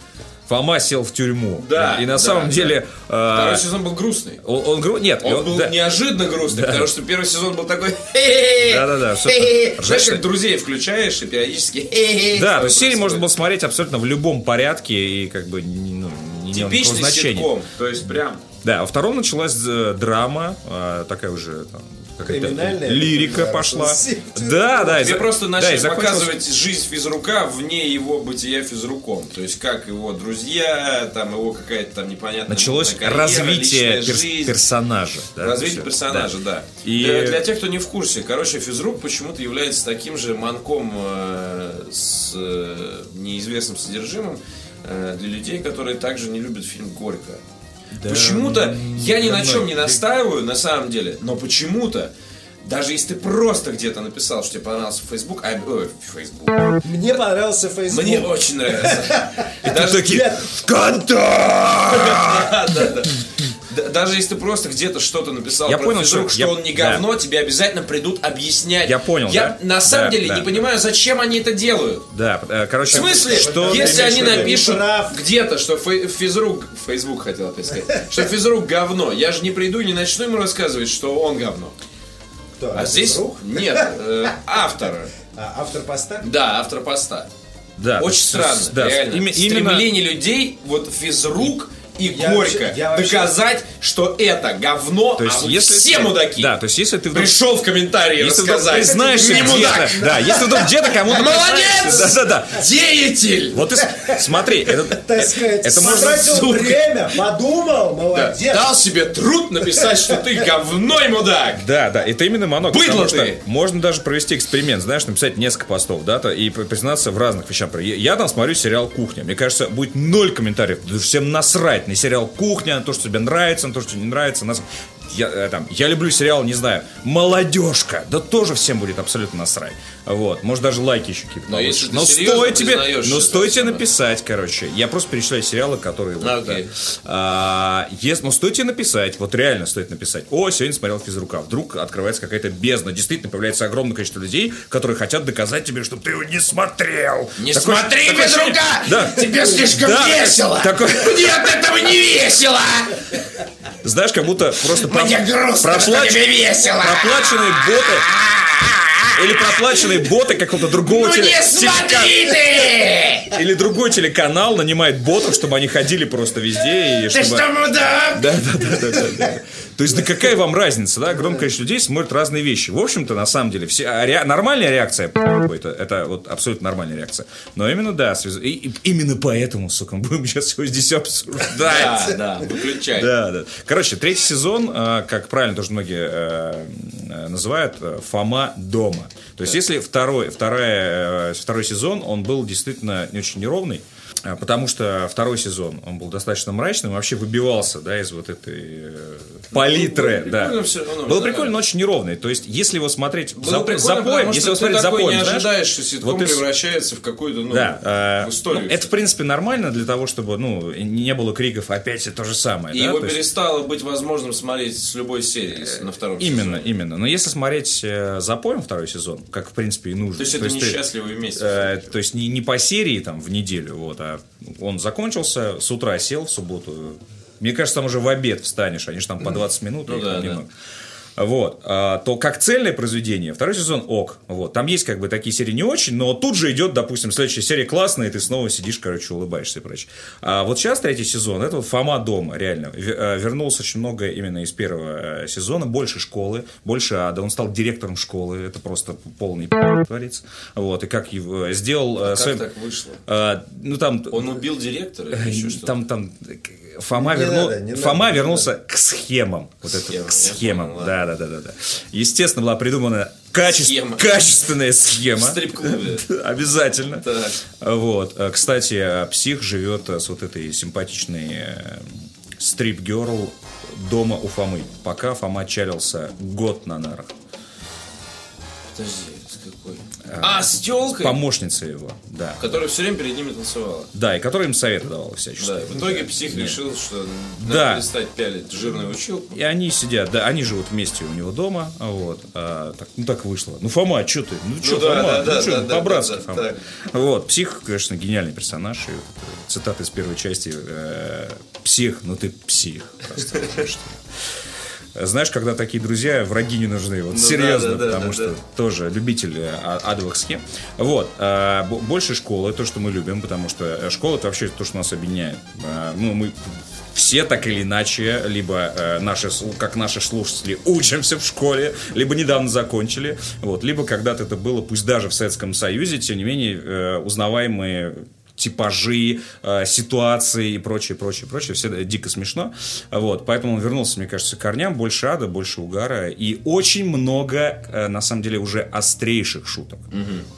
[0.50, 1.64] Фома сел в тюрьму.
[1.70, 2.52] Да, И на да, самом да.
[2.52, 2.88] деле...
[3.08, 4.42] э, Второй сезон был грустный.
[4.44, 5.70] Он, он гру- Нет, Он он- был да.
[5.70, 7.92] неожиданно грустный, потому что первый сезон был такой
[8.76, 13.98] Да-да-да, Знаешь, как друзей включаешь и периодически Да, то есть серии можно было смотреть абсолютно
[13.98, 16.12] в любом порядке и как бы не- ну,
[16.44, 21.64] не Типичный ситком, то есть прям Да, во втором началась э, драма, э, такая уже
[21.72, 21.82] там,
[22.26, 23.92] Криминальная, лирика пошла.
[24.50, 25.04] Да, да.
[25.04, 29.28] Тебе просто начали показывать жизнь физрука вне его бытия физруком.
[29.34, 34.48] То есть, как его друзья, там его какая-то там непонятная Началось карьера, развитие жизнь.
[34.48, 35.20] персонажа.
[35.36, 36.64] да, Развитие персонажа, да.
[36.84, 40.92] И- Для, для тех, кто не в курсе, короче, физрук почему-то является таким же манком
[40.96, 44.40] э, с э, неизвестным содержимым
[44.86, 47.34] э, для людей, которые также не любят фильм Горько.
[48.02, 52.12] Почему-то я ни на чем не настаиваю, на самом деле, но почему-то
[52.66, 56.48] даже если ты просто где-то написал, что тебе понравился Facebook, а, ой, Facebook,
[56.86, 58.06] Мне понравился Facebook.
[58.06, 59.34] мне очень нравится.
[59.66, 60.02] И даже
[61.12, 63.02] Да, да, да.
[63.02, 63.04] Д-
[63.92, 66.64] Даже если ты просто где-то что-то написал Я про понял, физрук, что- что я- он
[66.64, 68.90] не говно, тебе обязательно придут объяснять.
[68.90, 69.76] Я понял, Я да?
[69.76, 70.36] на самом Да, деле да.
[70.40, 72.04] не понимаю, зачем они это делают.
[72.18, 72.98] Да, э, короче...
[72.98, 73.74] В смысле, что...
[73.74, 74.78] если они напишут
[75.18, 79.86] где-то, что физрук, Facebook хотел опять сказать, что физрук говно, я же не приду и
[79.86, 81.72] не начну ему рассказывать, что он говно.
[82.58, 82.74] кто?
[82.78, 83.38] А здесь Физрук?
[83.44, 85.08] нет, э, автора.
[85.38, 86.22] А, автор поста?
[86.26, 87.28] Да, автор поста.
[87.78, 89.16] Да, Очень странно, да, реально.
[89.16, 89.34] именно...
[89.34, 95.24] Стремление людей, вот физрук и Я горько, вообще- я вообще- доказать, что это говно, То
[95.26, 96.42] есть, а вы если все ты- мудаки.
[96.42, 97.26] Да, то есть если ты вдруг...
[97.26, 98.76] Пришел в комментарии Если рассказать.
[98.76, 99.90] признаешься не мудак.
[99.90, 100.06] где-то...
[100.06, 101.22] Да, если вдруг где-то кому-то...
[101.24, 101.98] Молодец!
[101.98, 102.48] Да-да-да.
[102.68, 103.54] Деятель!
[103.56, 103.88] Вот ты с-
[104.20, 104.84] смотри, это,
[105.24, 105.98] сказать, это можно...
[106.08, 106.60] потратил сука.
[106.60, 108.02] время, подумал, Да.
[108.04, 108.56] молодец.
[108.56, 111.58] Дал себе труд написать, что ты говно и мудак.
[111.66, 112.74] Да, да, это именно монок.
[112.74, 113.40] Быдло ты!
[113.46, 117.70] можно даже провести эксперимент, знаешь, написать несколько постов, да, и признаться в разных вещах.
[117.82, 119.24] Я, я там смотрю сериал «Кухня».
[119.24, 120.80] Мне кажется, будет ноль комментариев.
[120.90, 124.06] Да Всем насрать на сериал «Кухня», на то, что тебе нравится, на то, что не
[124.06, 124.46] нравится.
[124.46, 124.64] Нас...
[125.16, 128.06] Я, э, там, я люблю сериал, не знаю, «Молодежка».
[128.10, 129.74] Да тоже всем будет абсолютно насрать.
[130.06, 130.44] Вот.
[130.44, 134.70] Может, даже лайки еще какие-то Но если Но стоит тебе, но стоит тебе написать, короче.
[134.76, 136.18] Я просто перечисляю сериалы, которые...
[136.18, 136.64] вот, Окей.
[136.64, 136.70] да.
[137.06, 140.26] А, если, ну, стоит тебе написать, вот реально стоит написать.
[140.32, 141.42] О, сегодня смотрел физрука.
[141.42, 142.92] Вдруг открывается какая-то бездна.
[142.92, 147.30] Действительно, появляется огромное количество людей, которые хотят доказать тебе, что ты его не смотрел.
[147.40, 148.62] Не Такое- смотри, такое физрука!
[148.88, 149.12] Да.
[149.20, 150.62] Тебе слишком Да, весело!
[150.64, 152.60] Мне от этого не весело!
[153.84, 156.82] Знаешь, как будто просто Мне грустно, проплач- весело!
[157.02, 163.42] проплаченные боты или проплаченные боты какого-то другого Ну теле- не смотри ты!
[163.42, 167.06] Или другой телеканал нанимает ботов, чтобы они ходили просто везде.
[167.06, 167.38] И Ты чтобы...
[167.38, 168.22] что, мудак?
[168.22, 169.34] Да, да, да, да, да, да.
[169.82, 171.10] То есть, да какая вам разница, да?
[171.10, 172.70] Огромное количество людей смотрят разные вещи.
[172.70, 176.98] В общем-то, на самом деле, все, а ре- нормальная реакция, это, это вот абсолютно нормальная
[176.98, 177.26] реакция.
[177.56, 181.58] Но именно, да, связ- и- и именно поэтому, сука, мы будем сейчас его здесь обсуждать.
[181.58, 183.02] Да, да, выключай.
[183.02, 183.44] Да, да.
[183.66, 189.10] Короче, третий сезон, э, как правильно тоже многие э, называют, э, Фома дома.
[189.36, 193.82] То есть, если второй, вторая, э, второй сезон, он был действительно не очень неровный,
[194.24, 199.18] потому что второй сезон, он был достаточно мрачным, вообще выбивался, да, из вот этой э,
[199.52, 200.50] палитры, было да.
[200.50, 201.26] равно, Было да.
[201.28, 202.16] прикольно, но очень неровный.
[202.16, 205.36] То есть, если его смотреть Было за, запоем, если его ты смотреть запоем, не знаешь,
[205.38, 207.80] ожидаешь, что ситком вот и с- превращается в какую-то, ну, да,
[208.26, 208.64] в э, историю.
[208.66, 212.24] ну, это, в принципе, нормально для того, чтобы, ну, не было криков опять это то
[212.24, 212.76] же самое.
[212.76, 212.86] И да?
[212.86, 216.62] его То есть- перестало быть возможным смотреть с любой серии с- на втором Именно, сезоне.
[216.72, 216.98] именно.
[216.98, 220.18] Но если смотреть э, запоем второй сезон, как в принципе и нужно.
[220.18, 221.42] То есть это ты- несчастливые вместе.
[221.44, 224.11] э, то есть не, не по серии там в неделю, вот, а
[224.60, 226.98] он закончился, с утра сел в субботу.
[227.40, 229.88] Мне кажется, там уже в обед встанешь, они же там по 20 минут.
[229.88, 230.44] Ну да, да.
[231.18, 234.18] Вот, а, то как цельное произведение, второй сезон ок.
[234.28, 237.42] Вот, там есть как бы такие серии не очень, но тут же идет, допустим, следующая
[237.42, 239.90] серия классная, и ты снова сидишь, короче, улыбаешься и прочее.
[240.22, 242.72] А вот сейчас третий сезон, это вот Фома дома, реально.
[242.74, 247.22] Э, Вернулся очень много именно из первого э, сезона, больше школы, больше ада.
[247.22, 250.24] Он стал директором школы, это просто полный творится.
[250.56, 251.98] Вот, и как его э, сделал...
[252.00, 252.92] э, Как своим- так вышло?
[253.08, 254.04] э, ну, там...
[254.12, 255.66] Он убил директора еще что-то?
[255.68, 256.12] Там, там
[256.80, 259.50] Фома, Не вернул- надо, не Фома надо, вернулся к схемам.
[259.62, 260.72] Вот это, Схемам, к я схемам.
[260.74, 261.52] понял, да, да, да, да, да.
[261.92, 263.98] Естественно, была придумана каче- Схема.
[263.98, 265.22] качественная схема.
[265.22, 265.98] В стрип-клубе.
[266.24, 266.98] Обязательно.
[267.02, 267.32] Так.
[267.62, 268.14] Вот.
[268.20, 271.80] Э, Кстати, псих живет с вот этой симпатичной э,
[272.40, 273.32] стрип-герл
[273.90, 274.64] дома у Фомы.
[274.84, 277.06] Пока Фома чалился год на нарах.
[278.76, 278.94] Подожди,
[279.30, 279.78] с какой?
[280.22, 282.36] А, с телкой, Помощница его, да.
[282.42, 283.86] которая все время перед ними танцевала.
[283.94, 285.48] Да, и который им советы давал всячески.
[285.48, 287.06] Да, в итоге псих решил, что
[287.50, 287.70] Да.
[287.70, 289.34] надо перестать пялить жирную училку.
[289.36, 293.06] И они сидят, да, они живут вместе у него дома, а вот, а, так, ну
[293.06, 293.58] так вышло.
[293.62, 294.36] Ну, Фома, что ты?
[294.46, 296.44] Ну, что, да, Фома, да, ну, да, чё, да, да, по-братски, да, да, Фома.
[296.48, 296.58] так.
[296.94, 298.92] Вот, псих, конечно, гениальный персонаж, и
[299.50, 301.30] цитата из первой части, э,
[301.64, 302.84] псих, ну ты псих.
[303.08, 303.80] просто, что-
[304.94, 307.02] Знаешь, когда такие друзья, враги не нужны.
[307.04, 308.36] Вот Ну серьезно, да, да, потому да, что да.
[308.58, 310.42] тоже любитель а- адовых схем.
[310.78, 311.10] Вот.
[311.18, 314.64] а, бо- больше школы, то, что мы любим, потому что э, школа это вообще то,
[314.66, 315.38] что нас объединяет.
[315.64, 316.32] А, Ну, мы
[316.94, 322.50] все так или иначе, либо э, наши, как наши слушатели, учимся в школе, либо недавно
[322.50, 326.98] закончили, вот, либо когда-то это было, пусть даже в Советском Союзе, тем не менее, э,
[326.98, 327.96] узнаваемые
[328.42, 331.54] типажи, э, ситуации и прочее, прочее, прочее.
[331.54, 332.54] Все дико смешно.
[332.90, 333.26] Вот.
[333.26, 334.74] Поэтому он вернулся, мне кажется, к корням.
[334.76, 336.10] Больше ада, больше угара.
[336.10, 339.80] И очень много, э, на самом деле, уже острейших шуток.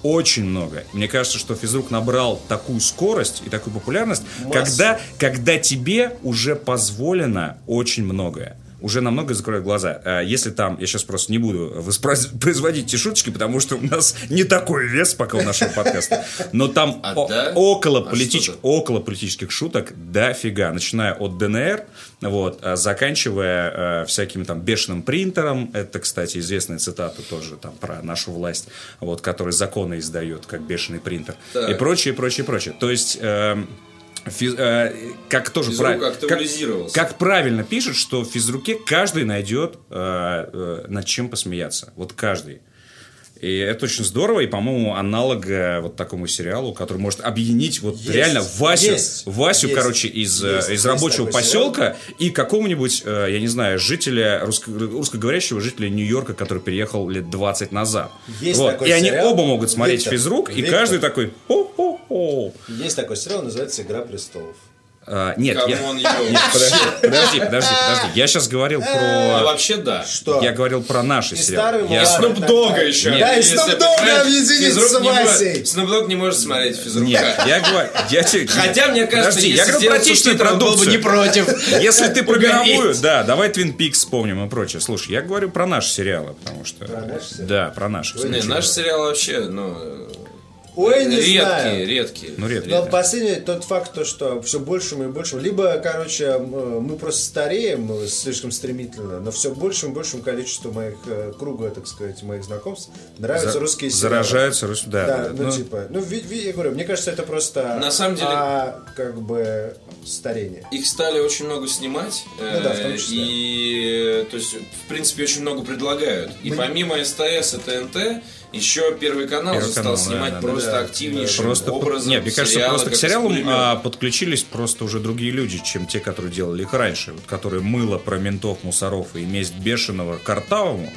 [0.04, 0.84] Очень много.
[0.94, 7.58] Мне кажется, что физрук набрал такую скорость и такую популярность, когда, когда тебе уже позволено
[7.68, 10.00] очень многое уже намного закроют глаза.
[10.06, 14.16] А Если там, я сейчас просто не буду воспроизводить эти шуточки, потому что у нас
[14.30, 17.52] не такой вес пока у нашего подкаста, но там А, о- да?
[17.56, 21.86] около, А политич- около политических шуток дофига, начиная от ДНР,
[22.22, 28.02] вот, а заканчивая э, всяким там бешеным принтером, это, кстати, известная цитата тоже там про
[28.04, 28.68] нашу власть,
[29.00, 31.70] вот, который законы издает, как бешеный принтер, Так.
[31.70, 32.76] и прочее, прочее, прочее.
[32.80, 33.18] То есть...
[33.22, 33.68] эм,
[34.26, 34.94] фи- э,
[35.30, 36.40] как тоже Физрук правильно, как,
[36.94, 41.94] как правильно пишут, что в физруке каждый найдет э, э, над чем посмеяться.
[41.96, 42.62] Вот каждый.
[43.44, 47.98] И это очень здорово, и, по-моему, аналог э, вот такому сериалу, который может объединить вот
[47.98, 51.98] Есть, реально Васю, есть, Васю, есть, короче, из, э, есть, из есть рабочего такой поселка
[52.20, 57.74] и какого-нибудь, э, я не знаю, жителя, русско- русскоговорящего жителя Нью-Йорка, который переехал лет 20
[57.74, 58.14] назад.
[58.40, 58.72] Есть вот.
[58.72, 59.34] такой И они сериал.
[59.34, 60.80] оба могут смотреть Виктор, физрук, и Виктор.
[60.80, 62.54] каждый такой хо-хо-хо.
[62.70, 64.56] Есть такой сериал, называется «Игра престолов».
[65.06, 65.80] А, нет, я...
[65.94, 68.08] Нет, подожди, подожди, подожди, подожди.
[68.16, 69.44] Я сейчас говорил Ну, про...
[69.44, 70.06] вообще да.
[70.06, 70.42] Что?
[70.42, 71.86] Я говорил про наши И сериалы.
[71.90, 72.06] Я- молодой.
[72.06, 73.10] Снуп Дога еще.
[73.12, 73.20] так.
[73.20, 75.66] Да, и Снуп Дога объединить физрук с Васей.
[75.66, 77.06] Снуп Дог не может смотреть физрука.
[77.06, 77.90] Нет, я говорю...
[78.10, 78.48] Я тебе...
[78.48, 80.92] Хотя, мне кажется, Подожди, если я говорю про сделать отечественную субтитры, он был бы продукцию.
[80.92, 81.82] не против.
[81.84, 84.80] Если ты про мировую, да, давай Twin Peaks вспомним и прочее.
[84.82, 86.86] Слушай, я говорю про наши сериалы, потому что...
[86.86, 87.48] Про наши сериалы?
[87.50, 88.18] Да, про наши.
[88.20, 89.76] Не, наш сериал вообще, ну,
[90.76, 91.88] Ой, не редкие, знаю.
[91.88, 92.34] редкие.
[92.38, 92.76] Ну, редкие.
[92.80, 97.92] Но последний тот факт, то, что все большему и большему, либо, короче, мы просто стареем
[98.08, 102.90] слишком стремительно, но все большему и большему количеству моих э, круга, так сказать, моих знакомств
[103.20, 104.10] нравятся За- русские сериалы.
[104.24, 105.06] Заражаются, рус- да.
[105.06, 107.92] Да, да, ну, ну, типа, ну, ви- ви- я говорю, мне кажется, это просто На
[107.92, 110.66] самом деле- а, как бы старение.
[110.72, 112.24] Их стали очень много снимать.
[112.40, 113.18] Ну да, в том э, числе.
[113.20, 116.32] И, то есть, в принципе, очень много предлагают.
[116.44, 118.24] И Мы- помимо СТС и ТНТ,
[118.54, 120.80] Еще Первый канал Первый стал канал, да, снимать да, просто да.
[120.82, 122.10] активнейшим Просто, образом.
[122.12, 126.00] нет, мне кажется, сериалы, просто к сериалам а, подключились просто уже другие люди, чем те,
[126.00, 130.92] которые делали их раньше, вот, которые мыло про ментов, мусоров и месть бешеного Картавому.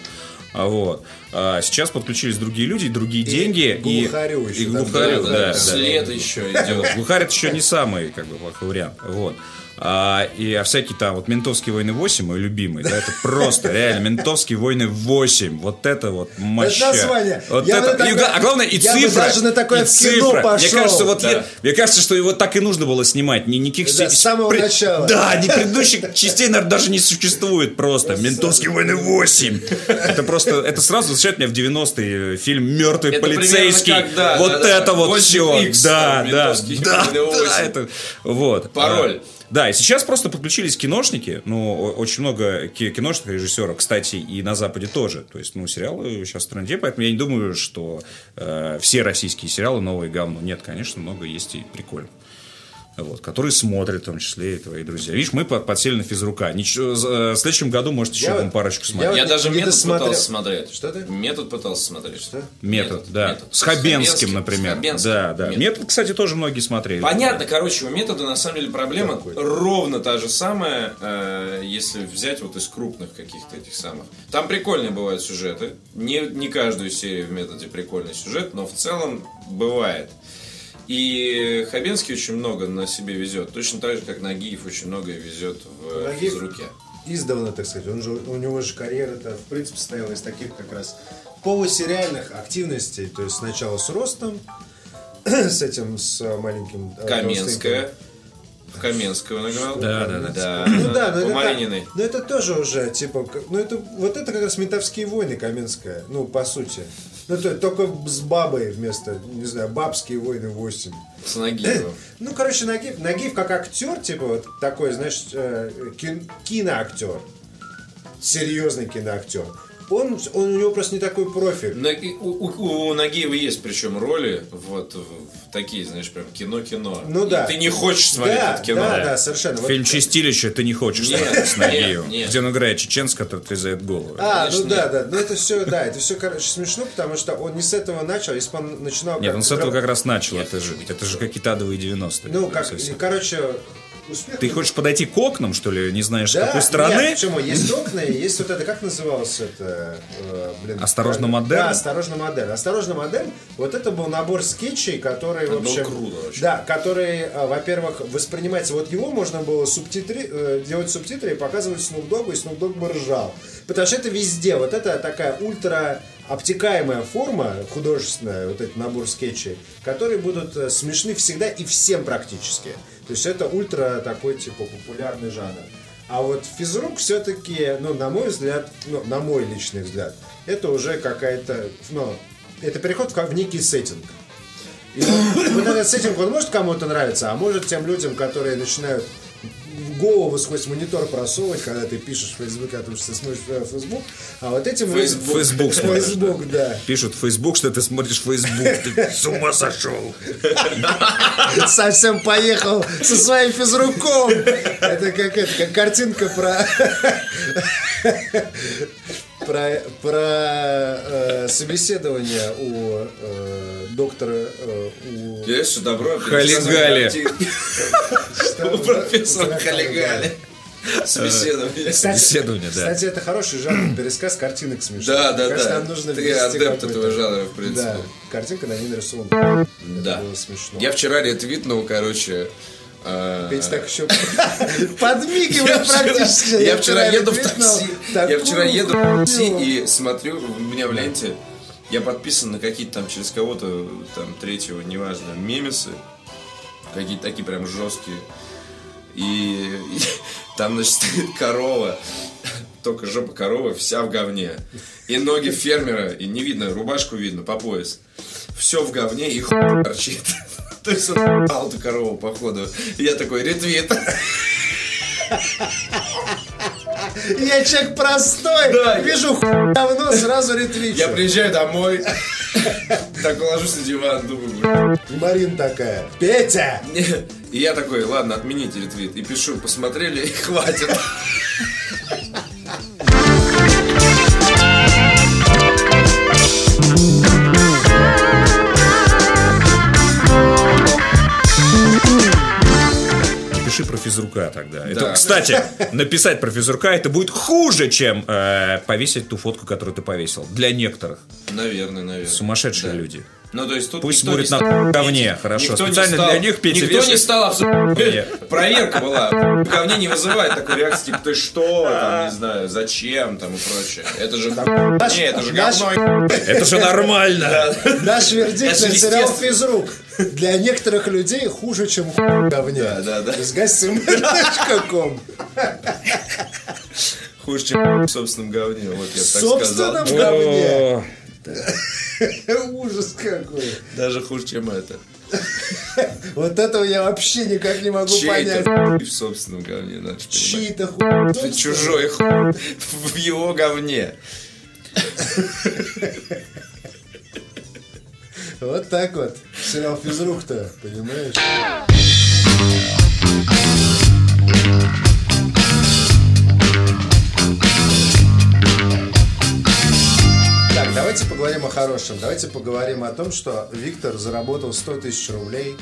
[0.52, 1.04] А Вот.
[1.32, 3.78] А сейчас подключились другие люди, и другие деньги.
[3.84, 5.54] И, глухарю еще и глухарю, Да, да, да, да.
[5.54, 6.94] след еще идет.
[6.94, 8.94] Глухарь еще не самый как бы плохой вариант.
[9.06, 9.34] Вот.
[9.78, 14.08] А, и а всякие там вот «Ментовские войны 8», мой любимый, да, это просто, реально,
[14.08, 16.86] «Ментовские войны 8», вот это вот моща.
[16.92, 17.42] название.
[17.50, 19.22] Вот Я это, на и, такое- а главное, и я цифра.
[19.22, 20.32] даже на такое в кино цифра.
[20.32, 20.78] Мне пошел.
[20.80, 21.30] кажется, вот Да.
[21.30, 23.46] я- мне кажется, что его так и нужно было снимать.
[23.46, 25.06] Ни, никаких Да, с самого начала.
[25.06, 28.16] Да, ни предыдущих частей, наверное, даже не существует просто.
[28.16, 29.60] «Ментовские войны 8».
[29.88, 33.92] Это просто, это сразу возвращает меня в 90-е фильм «Мертвый Это полицейский».
[33.92, 34.78] как, да, вот да, да.
[34.78, 35.88] это вот 8X, все.
[35.88, 37.62] Да, да, «Ментовские да, да, 8».
[37.66, 37.88] это,
[38.24, 38.72] вот.
[38.72, 39.20] Пароль.
[39.22, 44.42] А, Да, и сейчас просто подключились киношники, ну, очень много ки- киношных режиссеров, кстати, и
[44.42, 45.24] на Западе тоже.
[45.30, 48.02] То есть, ну, сериалы сейчас в тренде, поэтому я не думаю, что
[48.36, 50.40] э, все российские сериалы новые говно.
[50.40, 52.08] Нет, конечно, много есть и прикольно.
[52.96, 55.12] Вот, которые смотрят, в том числе и твои друзья.
[55.14, 56.52] Видишь, мы по- подсели на физрука.
[56.54, 59.16] Ничего, э, в следующем году, может, еще Я вот- парочку я смотреть.
[59.16, 60.06] Я не- даже метод досмотрел.
[60.08, 60.72] пытался смотреть.
[60.74, 61.00] Что ты?
[61.10, 62.22] Метод пытался смотреть.
[62.22, 62.42] Что?
[62.62, 63.28] Метод, да.
[63.32, 63.48] метод.
[63.54, 64.72] С Хабенским, например.
[64.72, 65.10] С Хабенским.
[65.10, 65.44] Да, да.
[65.48, 65.58] Метод.
[65.58, 67.02] Метод, кстати, тоже многие смотрели.
[67.02, 69.34] Понятно, короче, у метода на самом деле проблема Какой?
[69.34, 74.06] ровно та же самая, э, если взять вот из крупных каких-то этих самых.
[74.30, 75.74] Там прикольные бывают сюжеты.
[75.94, 80.10] Не, не каждую серию в методе прикольный сюжет, но в целом бывает.
[80.88, 83.52] И Хабенский очень много на себе везет.
[83.52, 86.64] Точно так же, как Нагиев очень многое везет в Нагиев- физруке.
[87.06, 87.86] Издавна, так сказать.
[87.88, 90.96] Он же, у него же карьера-то, в принципе, состояла из таких как раз
[91.44, 93.06] полусериальных активностей.
[93.06, 94.40] То есть сначала с Ростом,
[95.24, 96.94] с этим, с маленьким...
[96.98, 97.92] э, Каменская.
[98.74, 99.76] В Каменскую он играл.
[99.76, 100.28] Да, да, да.
[100.32, 104.42] Да, Ну да, но это, но это тоже уже, типа, ну это, вот это как
[104.42, 106.82] раз ментовские войны Каменская, ну, по сути.
[107.28, 110.92] Ну, то, только с бабой вместо, не знаю, бабские войны 8.
[111.24, 111.92] С Нагиевым.
[112.20, 117.20] Ну, короче, Нагиев, Нагиев как актер, типа, вот такой, знаешь, э, кин- киноактер.
[118.20, 119.44] Серьезный киноактер.
[119.88, 121.74] Он, он, у него просто не такой профиль.
[121.76, 127.04] На- у, у- у Нагиева есть причем роли вот в, в такие, знаешь, прям кино-кино.
[127.08, 127.46] Ну И да.
[127.46, 128.80] ты не хочешь смотреть да, это кино.
[128.80, 129.58] да, да, совершенно.
[129.60, 133.40] Вот- Фильм «Чистилище» ты не хочешь Нет, смотреть с Нагиевым, где он играет чеченца, который
[133.40, 134.16] отрезает голову.
[134.18, 134.92] А, Конечно, ну да, нет.
[134.92, 138.02] да, ну это все, да, это все, короче, смешно, потому что он не с этого
[138.02, 139.20] начал, если бы он начинал...
[139.20, 140.78] Нет, как он с этого как раз начал это жить.
[140.88, 142.32] Это же какие-то адовые 90-е.
[142.32, 142.96] Ну, как, Совсем.
[142.96, 143.38] короче,
[144.10, 144.38] успех...
[144.38, 146.94] Ты хочешь подойти к окнам, что ли, не знаешь, с да, какой стороны?
[146.94, 147.38] Нет, почему?
[147.38, 150.82] Есть окна, и есть вот это, как называлось это, э, блин...
[150.82, 151.48] «Осторожно, модерн»?
[151.48, 152.50] Да, «Осторожно, модерн».
[152.50, 155.84] «Осторожно, модерн», вот это был набор скетчей, который, Это общем...
[155.84, 156.42] круто очень.
[156.42, 158.72] Да, который, э, во-первых, воспринимается...
[158.72, 160.28] Вот его можно было субтитри...
[160.30, 163.34] э, делать субтитры и показывать Dogg, и Dogg бы ржал.
[163.66, 164.56] Потому что это везде.
[164.56, 171.14] Вот это такая ультра обтекаемая форма художественная, вот этот набор скетчей, которые будут э, смешны
[171.14, 172.70] всегда и всем практически.
[173.06, 175.62] То есть это ультра такой, типа, популярный жанр.
[176.08, 180.14] А вот физрук все-таки, ну, на мой взгляд, ну, на мой личный взгляд,
[180.46, 182.14] это уже какая-то, ну,
[182.62, 184.04] это переход в, некий сеттинг.
[184.94, 189.04] И вот, вот этот сеттинг, он может кому-то нравиться, а может тем людям, которые начинают
[189.98, 193.40] голову сквозь монитор просовывать, когда ты пишешь в Facebook, потому что ты смотришь
[193.70, 194.02] Facebook,
[194.40, 194.92] а вот этим...
[194.92, 195.36] Facebook.
[195.36, 196.78] Facebook смотришь, Facebook, да.
[196.86, 198.94] Пишут в Facebook, что ты смотришь Facebook.
[198.94, 200.14] Ты с ума сошел.
[201.66, 204.30] Совсем поехал со своим физруком.
[204.30, 206.66] Это как это, как картинка про
[209.46, 216.18] про, про э, собеседование у э, доктора э, у Я все добро.
[216.18, 217.10] Хали-гали.
[218.74, 220.36] У профессора Халигали.
[221.04, 221.90] Собеседование.
[221.90, 222.80] Кстати, Собеседование, да.
[222.80, 225.06] Кстати, это хороший жанр пересказ картинок смешных.
[225.06, 225.70] Да, да, да.
[225.70, 227.82] нам нужно Ты адепт этого жанра, в принципе.
[227.82, 227.96] Да,
[228.30, 229.28] картинка на ней нарисована.
[229.30, 230.12] Да.
[230.12, 230.78] Это было смешно.
[230.80, 232.48] Я вчера ретвитнул, короче.
[233.06, 234.06] Э, Петя так еще
[235.00, 236.62] подмигивает практически.
[236.62, 237.86] Я вчера еду в такси.
[238.14, 241.34] Я вчера еду в такси и смотрю, у меня в ленте
[241.90, 245.90] я подписан на какие-то там через кого-то там третьего, неважно, мемесы.
[246.94, 248.16] Какие-то такие прям жесткие.
[249.14, 250.00] И, и
[250.56, 251.98] там, значит, стоит корова.
[252.82, 254.56] Только жопа коровы вся в говне.
[255.08, 258.00] И ноги фермера, и не видно, рубашку видно по пояс.
[258.56, 260.22] Все в говне и хуй торчит.
[260.86, 262.68] То есть он ебал эту корову, походу.
[262.96, 263.90] Я такой, ретвит.
[267.40, 269.00] Я человек простой, Да.
[269.00, 270.96] вижу хуй давно, сразу ретвичу.
[270.98, 272.04] Я приезжаю домой,
[273.20, 275.20] так ложусь на диван, думаю, «Блин».
[275.20, 276.80] Марин такая, Петя!
[277.50, 279.16] И я такой, ладно, отмените ретвит.
[279.16, 280.88] И пишу, посмотрели, и хватит.
[293.84, 294.88] Физрука тогда.
[294.88, 295.60] Это, кстати,
[295.92, 300.46] написать про физрука это будет хуже, чем э, повесить ту фотку, которую ты повесил.
[300.50, 301.18] Для некоторых.
[301.52, 302.30] Наверное, наверное.
[302.30, 302.98] Сумасшедшие Да.
[302.98, 303.24] люди.
[303.52, 305.72] Ну, то есть тут Пусть не на стал- говне, хорошо.
[305.72, 307.94] Никто не Специально стал- для них Петя Никто не вешает- стал абсолютно...
[308.02, 308.48] Нет.
[308.48, 309.30] Проверка была.
[309.30, 313.58] В говне не вызывает такой реакции, типа, ты что, там, не знаю, зачем, там, и
[313.58, 314.04] прочее.
[314.18, 314.50] Это же...
[314.50, 316.26] Не, это же говно.
[316.46, 317.74] Это же нормально.
[318.02, 319.32] Наш вердикт на сериал.
[319.40, 319.88] «Физрук».
[320.18, 322.16] Для некоторых людей хуже, чем в
[322.48, 322.82] говне.
[322.82, 323.32] Да, да, да.
[323.32, 325.20] С гостем.ком.
[327.44, 330.32] Хуже, чем в собственном говне, вот я В так собственном сказал.
[330.32, 331.04] говне.
[332.72, 333.64] Ужас какой.
[333.96, 334.98] Даже хуже, чем это.
[336.34, 338.88] Вот этого я вообще никак не могу Чей-то понять.
[338.88, 340.18] хуй в собственном говне, надо.
[340.28, 341.52] Чьи-то хуй.
[341.52, 344.14] Чужой хуй в его говне.
[348.58, 349.36] Вот так вот.
[349.62, 351.34] Сериал «Физрук»-то, понимаешь?
[361.26, 362.18] Давайте поговорим о хорошем.
[362.20, 365.76] Давайте поговорим о том, что Виктор заработал 100 тысяч рублей,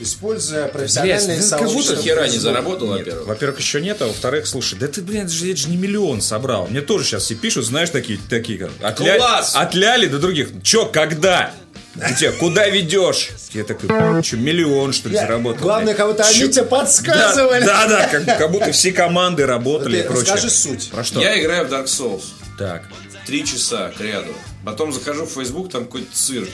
[0.00, 2.02] используя профессиональные Блядь, как будто сообщества.
[2.02, 3.26] Хера не заработал, Нет, во-первых.
[3.26, 6.20] Во-первых, еще нет, а во-вторых, слушай, да ты, блин, это же, это же не миллион
[6.20, 6.66] собрал.
[6.68, 9.52] Мне тоже сейчас все пишут, знаешь, такие, такие как, от, ля- Класс!
[9.54, 10.48] от ляли до других.
[10.62, 11.52] Че, когда?
[11.96, 13.30] Где, куда ведешь?
[13.52, 13.88] Я такой,
[14.22, 15.60] что, миллион, что ли, Я- заработал?
[15.62, 15.96] Главное, блядь?
[15.96, 17.64] кого-то они тебе подсказывали.
[17.64, 20.22] Да, да, да, как, как будто все команды работали Ты и прочее.
[20.34, 20.88] расскажи суть.
[20.90, 21.20] Про что?
[21.20, 22.22] Я играю в Dark Souls.
[22.56, 22.84] Так.
[23.26, 24.32] Три часа к ряду.
[24.64, 26.50] Потом захожу в Facebook, там какой-то цирк.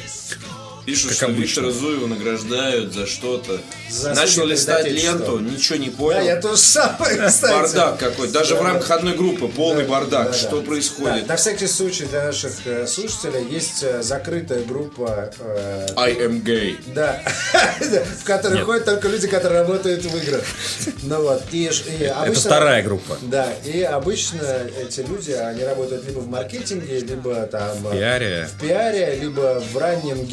[0.87, 1.61] Пишут, Как что обычно.
[1.62, 3.61] Виктора Зуева награждают за что-то.
[3.91, 6.20] За Начал листать ленту, ничего не Да, понял.
[6.24, 7.53] я тоже самое, кстати.
[7.53, 8.28] Бардак какой.
[8.28, 10.26] Даже в рамках одной группы полный бардак.
[10.26, 10.32] Да, да.
[10.32, 11.26] Что Да, происходит?
[11.26, 16.76] на всякий случай для наших э, слушателей есть э, закрытая группа, э, I am gay.
[16.95, 17.20] да,
[18.20, 20.45] в которой ходят только люди, которые работают в играх.
[21.03, 23.18] Ну вот, и, и Это обычно- вторая группа.
[23.22, 24.41] Да, и обычно
[24.80, 28.49] эти люди, они работают либо в маркетинге, либо там э, Пиаре.
[28.57, 30.24] в пиаре, либо в раннем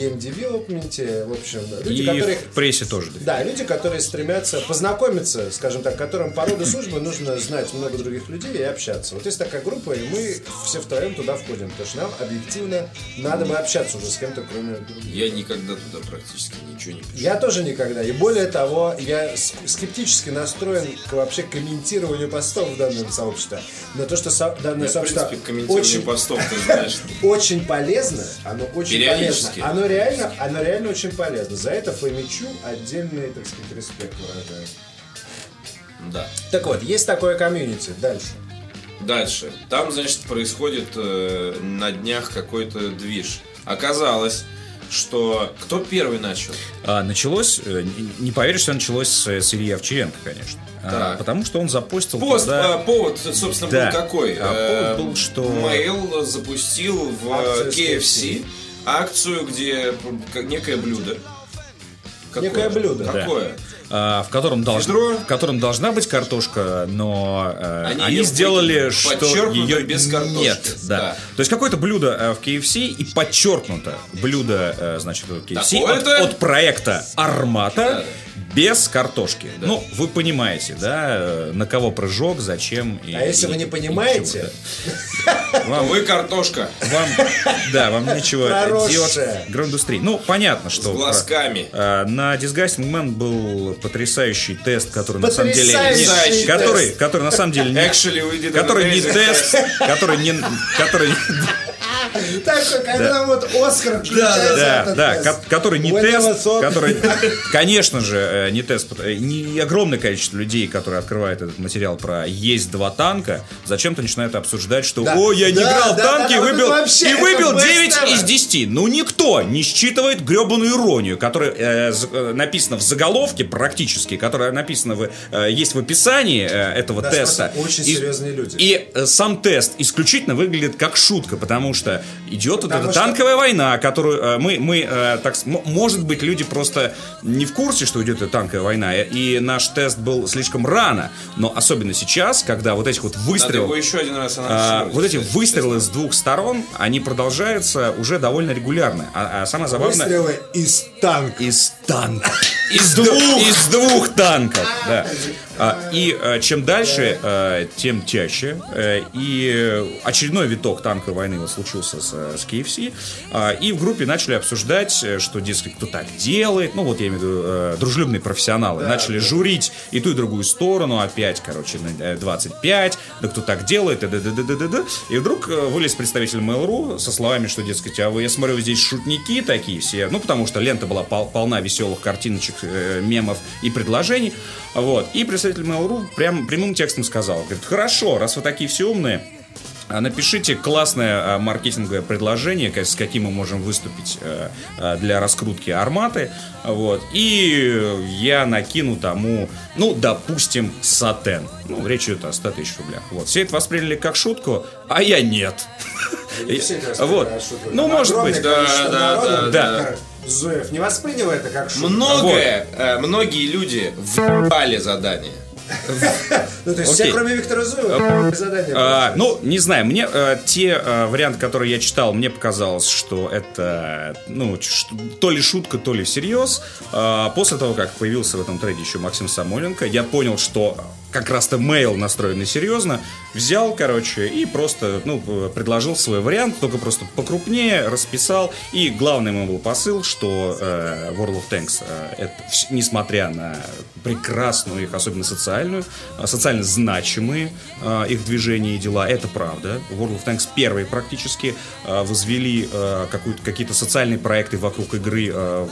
[0.48, 2.38] game development е, в общем, люди, И которые...
[2.38, 3.12] в прессе тоже.
[3.22, 8.30] Да, люди, которые стремятся познакомиться, скажем так, которым по роду службы нужно знать много других
[8.30, 9.16] людей и общаться.
[9.16, 13.46] Вот есть такая группа, и мы все втроем туда входим, потому что нам объективно надо
[13.46, 15.14] бы общаться уже с кем-то, кроме других.
[15.14, 17.12] Я никогда туда практически ничего не пишу.
[17.16, 18.04] Я тоже никогда.
[18.04, 19.36] И более того, я
[19.66, 23.60] скептически настроен к вообще комментированию постов в данном сообществе.
[23.96, 26.98] Но то, что со- данное Я, в сообщество принципе, комментирую очень, постов, ты знаешь.
[27.22, 29.52] очень полезно, оно очень полезно.
[29.62, 31.56] Оно реально, оно реально очень полезно.
[31.56, 34.68] За это Фомичу отдельный, так сказать, респект выражаю.
[36.12, 36.28] Да.
[36.52, 37.92] Так вот, есть такое комьюнити.
[38.00, 38.28] Дальше.
[39.02, 39.52] Дальше.
[39.70, 43.42] Там, значит, происходит э, на днях какой-то движ.
[43.66, 44.44] Оказалось,
[44.90, 46.54] что кто первый начал?
[46.86, 47.84] А, началось, э,
[48.20, 50.60] не- поверишь, что началось с, с Ильи Овчаренко, конечно.
[50.86, 51.18] А, Так.
[51.20, 53.86] потому что он запостил Пост, туда- а, повод, собственно, Да.
[53.92, 54.38] был какой?
[54.40, 58.46] А повод был, что- Mail запустил в Акцию с KFC
[58.86, 59.94] акцию, где
[60.34, 61.18] как некое блюдо.
[62.32, 62.50] Какое?
[62.50, 63.06] Некое блюдо.
[63.06, 63.12] Да.
[63.12, 63.56] Какое?
[63.96, 69.52] а, в котором, долж- в котором должна быть картошка, но э, Они они, сделали, что
[69.52, 70.36] ее без картошки.
[70.36, 70.76] нет.
[70.84, 70.98] Да.
[70.98, 71.18] Да.
[71.36, 76.08] То есть какое-то блюдо э, в KFC и подчеркнуто блюдо, э, значит, от KFC от,
[76.08, 78.06] от проекта Армата Да.
[78.56, 79.48] Без картошки.
[79.60, 83.00] Ну, вы понимаете, да, э, на кого прыжок, зачем.
[83.06, 84.50] И, А если и- вы не понимаете,
[85.26, 85.82] да.
[85.84, 87.08] Вы картошка Вам,
[87.72, 88.50] да, вам нечего
[88.90, 89.16] делать
[89.48, 90.00] в гроиндустрии.
[90.00, 90.94] Ну, понятно, с что...
[90.94, 91.68] глазками.
[91.72, 95.74] э, На Disgusting Man был потрясающий тест, который на самом деле...
[95.78, 96.98] Потрясающий не- который, тест.
[96.98, 97.78] который на самом деле не...
[97.80, 100.34] Actually, Который не тест, который не...
[100.78, 101.10] Который,
[102.46, 106.96] так, когда вот Оскар да, да, ко- который не тест, который,
[107.52, 112.26] конечно же, э, не тест, э, не огромное количество людей, которые открывают этот материал про
[112.28, 115.16] есть два танка, зачем-то начинают обсуждать, что Да.
[115.18, 118.14] о, я не Да, играл в да, танки да, выбил, и выбил best 9 ever.
[118.14, 118.70] из 10.
[118.70, 125.10] Ну, никто не считывает гребаную иронию, которая э, написана в заголовке практически, которая написана в,
[125.48, 127.52] есть в описании этого Да, теста.
[127.56, 128.56] очень серьезные люди.
[128.60, 133.36] И сам тест исключительно выглядит как шутка, потому что идет вот Потому эта что- танковая
[133.36, 138.02] война, которую э, мы, мы э, так, может быть, люди просто не в курсе, что
[138.04, 142.76] идет эта танковая война, э, и наш тест был слишком рано, но особенно сейчас, когда
[142.76, 146.14] вот этих вот Надо его выстрелов, еще один раз а, вот эти выстрелы с двух
[146.14, 149.10] сторон, они продолжаются уже довольно регулярно.
[149.14, 151.44] А, а самое забавное, Выстрелы из танка.
[151.44, 152.42] из танков.
[152.72, 155.06] Из двух, из двух танков, да.
[155.58, 158.62] А, и а, чем дальше, а, тем чаще.
[158.72, 162.94] А, и очередной виток танковой войны вот случился с, с KFC.
[163.62, 166.76] И в группе начали обсуждать, что, дескать, кто так делает.
[166.76, 168.84] Ну, вот я имею в виду а, дружелюбные профессионалы.
[168.84, 171.00] начали журить и ту, и другую сторону.
[171.00, 172.98] Опять, короче, на 25.
[173.22, 174.00] Да кто так делает?
[174.00, 174.84] Да, да, да, да, да, да.
[175.10, 179.42] И вдруг вылез представитель Mail.ru со словами, что, дескать, а вы, я смотрю, здесь шутники
[179.42, 180.08] такие все.
[180.10, 184.34] Ну, потому что лента была пол, полна веселых картиночек, э, мемов и предложений.
[184.74, 185.10] Вот.
[185.14, 189.24] И представитель Mail.ru прям прямым текстом сказал, говорит, хорошо, раз вы такие все умные,
[189.90, 194.50] а Напишите классное а, маркетинговое предложение, с каким мы можем выступить э,
[194.80, 196.32] э, для раскрутки арматы.
[196.64, 197.02] Вот.
[197.12, 201.48] И я накину тому, ну, допустим, сатен.
[201.68, 203.04] Ну, речь идет о 100 тысяч рублях.
[203.12, 203.28] Вот.
[203.28, 205.68] Все это восприняли как шутку, а я нет.
[207.00, 207.30] Вот.
[207.72, 208.42] Ну, может быть.
[208.42, 209.96] Да, да, да.
[210.28, 211.90] Зуев не воспринял это как шутку.
[211.90, 215.32] Многое, э, многие люди вбали задание.
[216.66, 218.74] Ну, то есть все, кроме Виктора Зуева, задание.
[218.74, 223.28] А, ну, не знаю, мне э, те э, варианты, которые я читал, мне показалось, что
[223.30, 224.58] это, ну,
[225.20, 226.62] то ли шутка, то ли всерьез.
[227.36, 230.78] После того, как появился в этом трейде еще Максим Самойленко, я понял, что
[231.12, 233.00] как раз-то мейл настроенный серьезно,
[233.34, 238.54] взял, короче, и просто, ну, предложил свой вариант, только просто покрупнее, расписал.
[238.72, 242.34] И главный мой был посыл, что э, World of Tanks, э, это,
[242.70, 243.56] несмотря на
[244.04, 245.84] прекрасную их, особенно социальную,
[246.20, 249.82] э, социально значимые э, их движения и дела, это правда.
[249.92, 251.56] World of Tanks первые практически
[251.86, 253.08] э, возвели э,
[253.44, 255.68] какие-то социальные проекты вокруг игры э,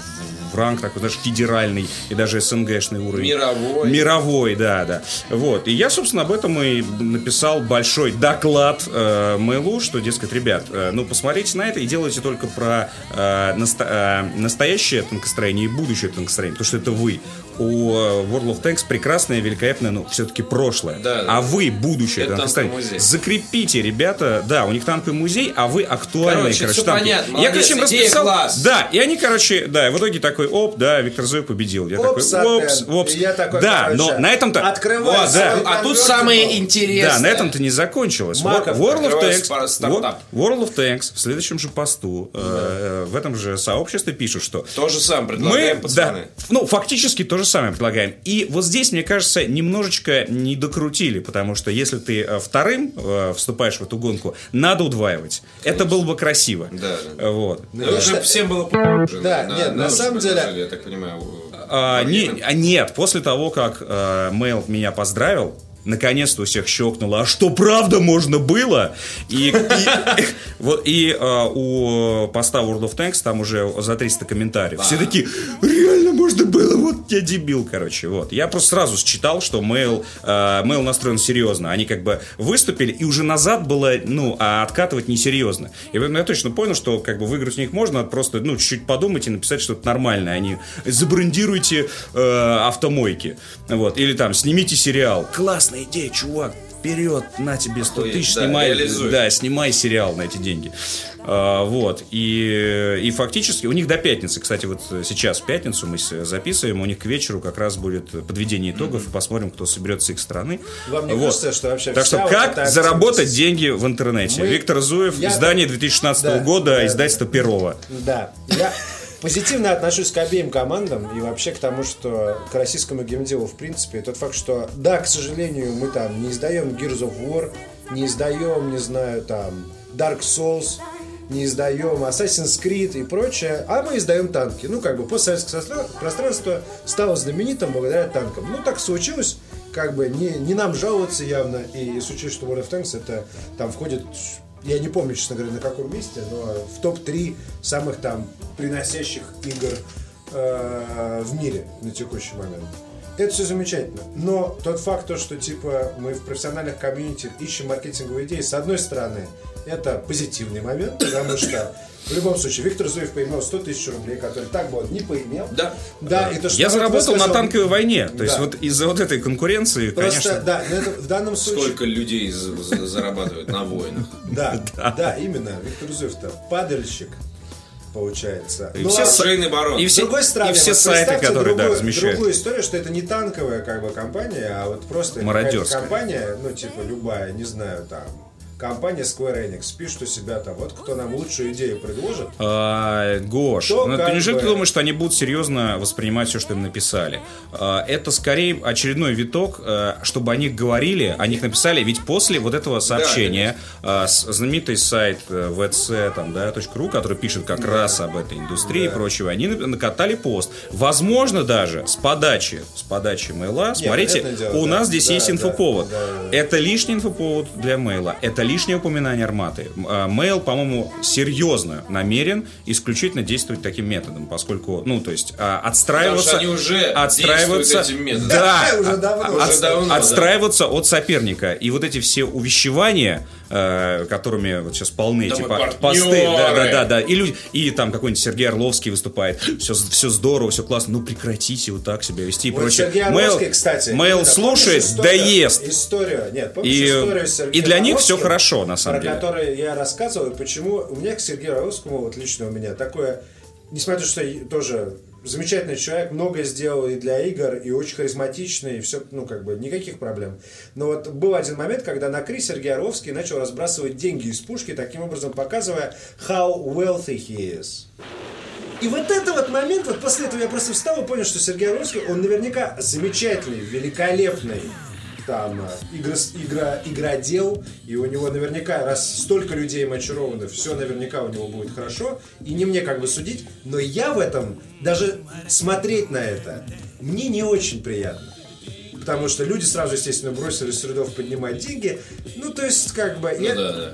[0.51, 3.29] в ранг такой, знаешь, федеральный и даже СНГшный уровень.
[3.29, 3.89] Мировой.
[3.89, 5.01] Мировой, да, да.
[5.29, 5.67] Вот.
[5.67, 10.91] И я, собственно, об этом и написал большой доклад э, Мэйлу, что, дескать, ребят, э,
[10.93, 16.11] ну, посмотрите на это и делайте только про э, наста- э, настоящее танкостроение и будущее
[16.11, 17.19] танкостроение, потому что это вы
[17.59, 20.99] у э, World of Tanks прекрасное, великолепное, ну, все-таки прошлое.
[20.99, 22.25] Да, а вы будущее.
[22.25, 22.99] Это танковый музей.
[22.99, 26.99] Закрепите, ребята, да, у них танковый музей, а вы актуальные, Короче, короче, танки.
[27.01, 28.23] понятно, Я, короче, им расписал.
[28.23, 28.57] класс.
[28.61, 31.87] Да, и они, короче, да, и в итоге такой, оп, да, Виктор Зуев победил.
[31.87, 33.13] Я Опс, такой, опс, опс.
[33.15, 34.67] Я такой, да, короче, но на этом-то...
[34.67, 35.61] открывай Вот, свой да.
[35.65, 37.13] А тут самое интересное.
[37.15, 38.41] Да, на этом-то не закончилось.
[38.43, 39.49] Маков World of Tanks.
[40.31, 44.89] World of Tanks в следующем же посту, э, в этом же сообществе пишут, что То
[44.89, 46.19] же самое предлагаем, мы, пацаны.
[46.21, 48.13] да, ну, фактически то же самое предлагаем.
[48.25, 53.33] И вот здесь, мне кажется, немножечко не докрутили, потому что если ты э, вторым э,
[53.35, 55.41] вступаешь в эту гонку, надо удваивать.
[55.63, 56.69] Это было бы красиво.
[56.71, 57.63] Да, Э, Вот.
[57.73, 58.63] Ну, Это я уже всем было
[59.03, 61.21] уже Да, нет, на уже самом деле- Я так понимаю.
[61.73, 65.55] А, не- а нет, после того, как э, Mail меня поздравил,
[65.85, 68.95] наконец-то у всех щелкнуло, а что правда можно было?
[69.29, 69.53] И,
[70.59, 74.81] вот, и э, у поста World of Tanks там уже за 300 комментариев.
[74.81, 75.27] Все такие,
[75.61, 78.07] реально можно было, вот я дебил, короче.
[78.07, 78.31] Вот.
[78.31, 81.71] Я просто сразу считал, что Mail, э, Mail настроен серьезно.
[81.71, 85.71] Они как бы выступили, и уже назад было, ну, а откатывать несерьезно.
[85.93, 88.85] И поэтому я точно понял, что как бы выиграть у них можно, просто, ну, чуть-чуть
[88.85, 90.33] подумать и написать что-то нормальное.
[90.33, 93.37] Они забрендируйте э, автомойки.
[93.67, 93.97] Вот.
[93.97, 95.27] Или там, снимите сериал.
[95.71, 96.53] Классная идея, чувак.
[96.79, 99.11] Вперед, на тебе 100 Охуеть, тысяч, да, снимай, реализуй.
[99.11, 100.71] да, снимай сериал на эти деньги.
[101.19, 102.03] А, вот.
[102.09, 106.85] И, и фактически у них до пятницы, кстати, вот сейчас в пятницу мы записываем, у
[106.87, 110.59] них к вечеру как раз будет подведение итогов, и посмотрим, кто соберет с их стороны.
[110.89, 111.25] Вам не Вот.
[111.27, 114.41] кажется, что вообще Так что вот как заработать активность- деньги в интернете?
[114.41, 117.77] Мы- Виктор Зуев, Я- издание 2016 Да, года, да, издательство Перова.
[117.89, 118.31] Да.
[118.47, 118.73] Я
[119.21, 124.01] позитивно отношусь к обеим командам и вообще к тому, что к российскому геймделу в принципе.
[124.01, 127.53] Тот факт, что да, к сожалению, мы там не издаем Gears of War,
[127.91, 130.79] не издаем, не знаю, там Dark Souls,
[131.29, 134.65] не издаем Assassin's Creed и прочее, а мы издаем танки.
[134.65, 135.61] Ну, как бы постсоветское
[135.99, 138.51] пространство стало знаменитым благодаря танкам.
[138.51, 139.37] Ну, так случилось,
[139.73, 143.25] как бы не, не нам жаловаться явно, и с учетом, что World of Tanks это
[143.57, 144.03] там входит
[144.63, 149.73] я не помню, честно говоря, на каком месте, но в топ-3 самых там приносящих игр
[150.33, 152.65] э, в мире на текущий момент.
[153.21, 154.01] Это все замечательно.
[154.15, 158.79] Но тот факт, то, что типа мы в профессиональных комьюнити ищем маркетинговые идеи, с одной
[158.79, 159.27] стороны,
[159.65, 161.75] это позитивный момент, потому что
[162.07, 165.47] в любом случае Виктор Зуев поимел 100 тысяч рублей, который так бы он не поимел.
[165.51, 165.75] Да.
[166.01, 168.09] Да, и то, что Я заработал на высказал- танковой войне.
[168.09, 168.41] То есть Да.
[168.43, 170.41] вот из-за вот этой конкуренции, Просто, конечно...
[170.43, 171.63] да, но это в данном случае...
[171.65, 174.07] Сколько людей за- за- зарабатывают на войнах.
[174.31, 174.63] Да,
[174.97, 175.51] да, именно.
[175.63, 177.09] Виктор Зуев-то падальщик,
[177.93, 178.71] получается.
[178.75, 179.79] И Ну, все а с- Шейный барон.
[179.79, 182.15] и С все, другой стороны, и все вот сайты, представьте которые да, другую, размещают.
[182.15, 185.21] другую историю, что это не танковая как бы компания, а вот просто
[185.69, 188.03] компания, ну типа любая, не знаю, там
[188.61, 193.67] компания Square Enix пишет у себя там, вот кто нам лучшую идею предложит, А, Гош,
[193.69, 196.61] То ну, ты неужели бы- ты думаешь, что они будут серьезно воспринимать все, что им
[196.61, 197.19] написали?
[197.53, 201.83] А, это скорее очередной виток, а, чтобы о них говорили, о них написали.
[201.83, 207.17] Ведь после вот этого сообщения а, с- знаменитый сайт э, vc, там, да, .ru, который
[207.17, 210.51] пишет как раз об этой индустрии и прочего, они на- накатали пост.
[210.71, 214.71] Возможно, даже с подачи, с подачи мейла, смотрите, понятное дело, у да.
[214.71, 215.89] нас здесь Да, есть да, инфоповод.
[215.89, 215.97] да,
[216.31, 216.37] да.
[216.37, 218.15] Это лишний инфоповод для мейла.
[218.21, 219.69] Это лишнее упоминание арматы.
[219.87, 226.37] А, Мейл, по-моему, серьезно намерен исключительно действовать таким методом, поскольку, ну, то есть, а, отстраиваться...
[226.37, 228.27] Они уже отстраиваться, этим методом.
[228.29, 229.23] Да, Уже давно.
[229.25, 229.95] а- Уже от- давно, да.
[229.95, 231.53] отстраиваться от соперника.
[231.53, 235.71] И вот эти все увещевания, э, которыми вот сейчас полны Да партнеры.
[235.79, 237.01] посты, да, да, да, да.
[237.01, 239.39] И, люди, и там какой-нибудь Сергей Орловский выступает.
[239.59, 240.93] Все, все здорово, все классно.
[240.93, 242.87] Ну прекратите вот так себя вести и Вот прочее.
[242.87, 243.89] Сергей Мейл- Орловский, кстати.
[243.91, 245.63] Мейл слушает, историю- ест.
[245.67, 249.03] Историю, нет, помнишь И- историю с Сергеем и для них Орловским, хорошо, на самом про
[249.03, 249.15] деле.
[249.15, 253.21] которую я рассказывал, и почему у меня к Сергею Орловскому, вот лично у меня, такое,
[253.71, 254.93] несмотря на то, что я тоже
[255.23, 259.55] замечательный человек, многое сделал и для игр, и очень харизматичный, и все, ну, как бы,
[259.55, 260.39] никаких проблем.
[260.75, 264.73] Но вот был один момент, когда на Кри Сергей Орловский начал разбрасывать деньги из пушки,
[264.73, 265.95] таким образом показывая
[266.27, 267.85] how wealthy he is.
[268.81, 271.69] И вот это вот момент, вот после этого я просто встал и понял, что Сергей
[271.69, 274.61] Орловский, он наверняка замечательный, великолепный
[275.25, 280.75] там э, игрос- игра, игродел, и у него наверняка, раз столько людей им очарованы, все
[280.75, 284.61] наверняка у него будет хорошо, и не мне как бы судить, но я в этом,
[284.81, 286.65] даже смотреть на это,
[286.99, 288.27] мне не очень приятно.
[288.99, 291.99] Потому что люди сразу, естественно, бросили с рядов поднимать деньги.
[292.35, 293.31] Ну, то есть, как бы...
[293.35, 293.93] Ну я- да, да.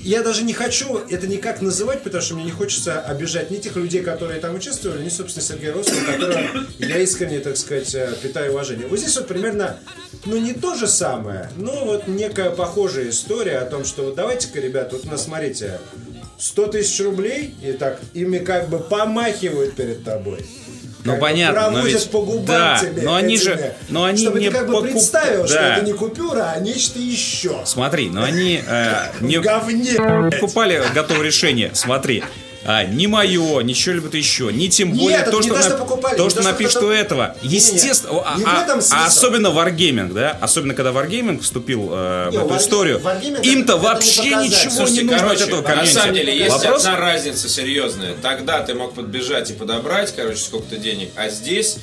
[0.00, 3.76] Я даже не хочу это никак называть, потому что мне не хочется обижать ни тех
[3.76, 8.52] людей, которые там участвовали, ни, собственно, Сергея Росова, которого я искренне, так сказать, э, питаю
[8.52, 8.86] уважение.
[8.86, 9.78] Вот здесь вот примерно,
[10.26, 14.60] ну, не то же самое, но вот некая похожая история о том, что вот давайте-ка,
[14.60, 15.80] ребята, вот у нас, смотрите,
[16.38, 20.44] 100 тысяч рублей, и так ими как бы помахивают перед тобой.
[21.04, 24.38] Ну, понятно, но проводят по губам да, тебе но они этими, же- но они чтобы
[24.40, 25.76] не ты как бы покуп- представил, что Да.
[25.76, 27.60] это не купюра, а нечто еще.
[27.64, 29.94] Смотри, но они э, не говне.
[30.30, 31.70] покупали готовое решение.
[31.74, 32.22] Смотри.
[32.64, 35.76] А, не мое, ни что-либо еще, ни тем более то, не что, то, что на-
[35.78, 37.36] покупали, то, не что то, что напишет кто-то- у этого.
[37.42, 38.94] Естественно, а, Не в а- а смысл.
[38.94, 43.72] особенно Wargaming, да, особенно когда Wargaming вступил э, в Не, эту Wargaming- историю, Wargaming им-то
[43.74, 44.50] не вообще показатель.
[44.56, 45.92] ничего Слушайте, не нужно короче, от этого на комьюнити.
[45.94, 48.14] самом деле есть Вопрос одна разница серьезная.
[48.22, 51.78] Тогда ты мог подбежать и подобрать, короче, сколько-то денег, а здесь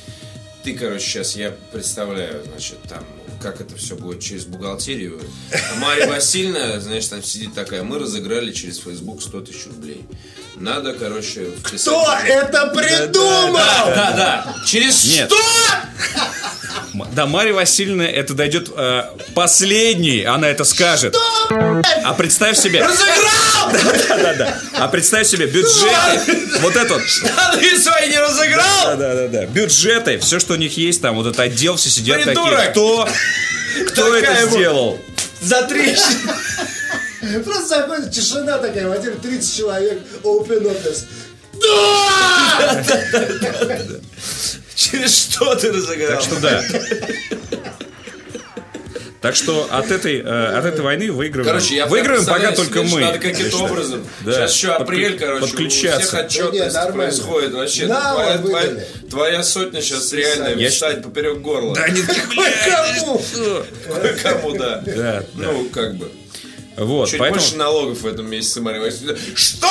[0.62, 3.04] ты, короче, сейчас я представляю, значит, там,
[3.40, 5.20] как это все будет через бухгалтерию.
[5.78, 10.04] Мария Васильевна, знаешь, там сидит такая, мы разыграли через Facebook 100 тысяч рублей.
[10.56, 11.80] Надо, короче, вписать...
[11.80, 13.54] Кто это придумал?
[13.54, 14.56] Да, да, да.
[14.66, 15.30] Через Нет.
[15.30, 15.36] 100
[17.12, 19.02] до Марии Васильевны это дойдет э,
[19.34, 21.14] последней, она это скажет.
[21.14, 21.82] Что?
[22.04, 22.82] А представь себе...
[22.82, 23.72] Разыграл!
[24.08, 24.58] Да-да-да.
[24.74, 27.02] А представь себе бюджеты, вот это вот.
[27.02, 28.96] Что ты свои не разыграл?
[28.96, 29.46] Да-да-да.
[29.46, 32.56] Бюджеты, все, что у них есть там, вот этот отдел, все сидят Придурок!
[32.56, 32.70] такие.
[32.70, 33.08] Кто?
[33.88, 34.98] Кто это сделал?
[35.40, 35.96] За три...
[37.44, 41.04] Просто заходит тишина такая, в Вадим, 30 человек, open office.
[41.60, 42.84] Да!
[44.80, 46.12] Через что ты разыграл?
[46.12, 46.62] Так что да.
[49.20, 51.52] Так что от этой, э, от этой войны выигрываем.
[51.54, 53.02] Короче, я выигрываем пока только мы.
[53.02, 54.06] Надо каким-то образом.
[54.24, 54.32] Да.
[54.32, 55.98] Сейчас еще Подклю- апрель, короче, подключаться.
[55.98, 57.02] у всех Да отчетность нет, нормально.
[57.02, 57.52] происходит.
[57.52, 61.74] Вообще, На, твоя, твоя- твоя сотня сейчас реально Я встать поперек горла.
[61.74, 63.22] Да нет, Кому?
[64.22, 64.82] Кому, да.
[64.86, 66.10] Да, Ну, как бы.
[66.80, 67.40] Вот, Чуть поэтому...
[67.42, 69.18] больше налогов в этом месяце, Мария Васильевна.
[69.34, 69.68] Что?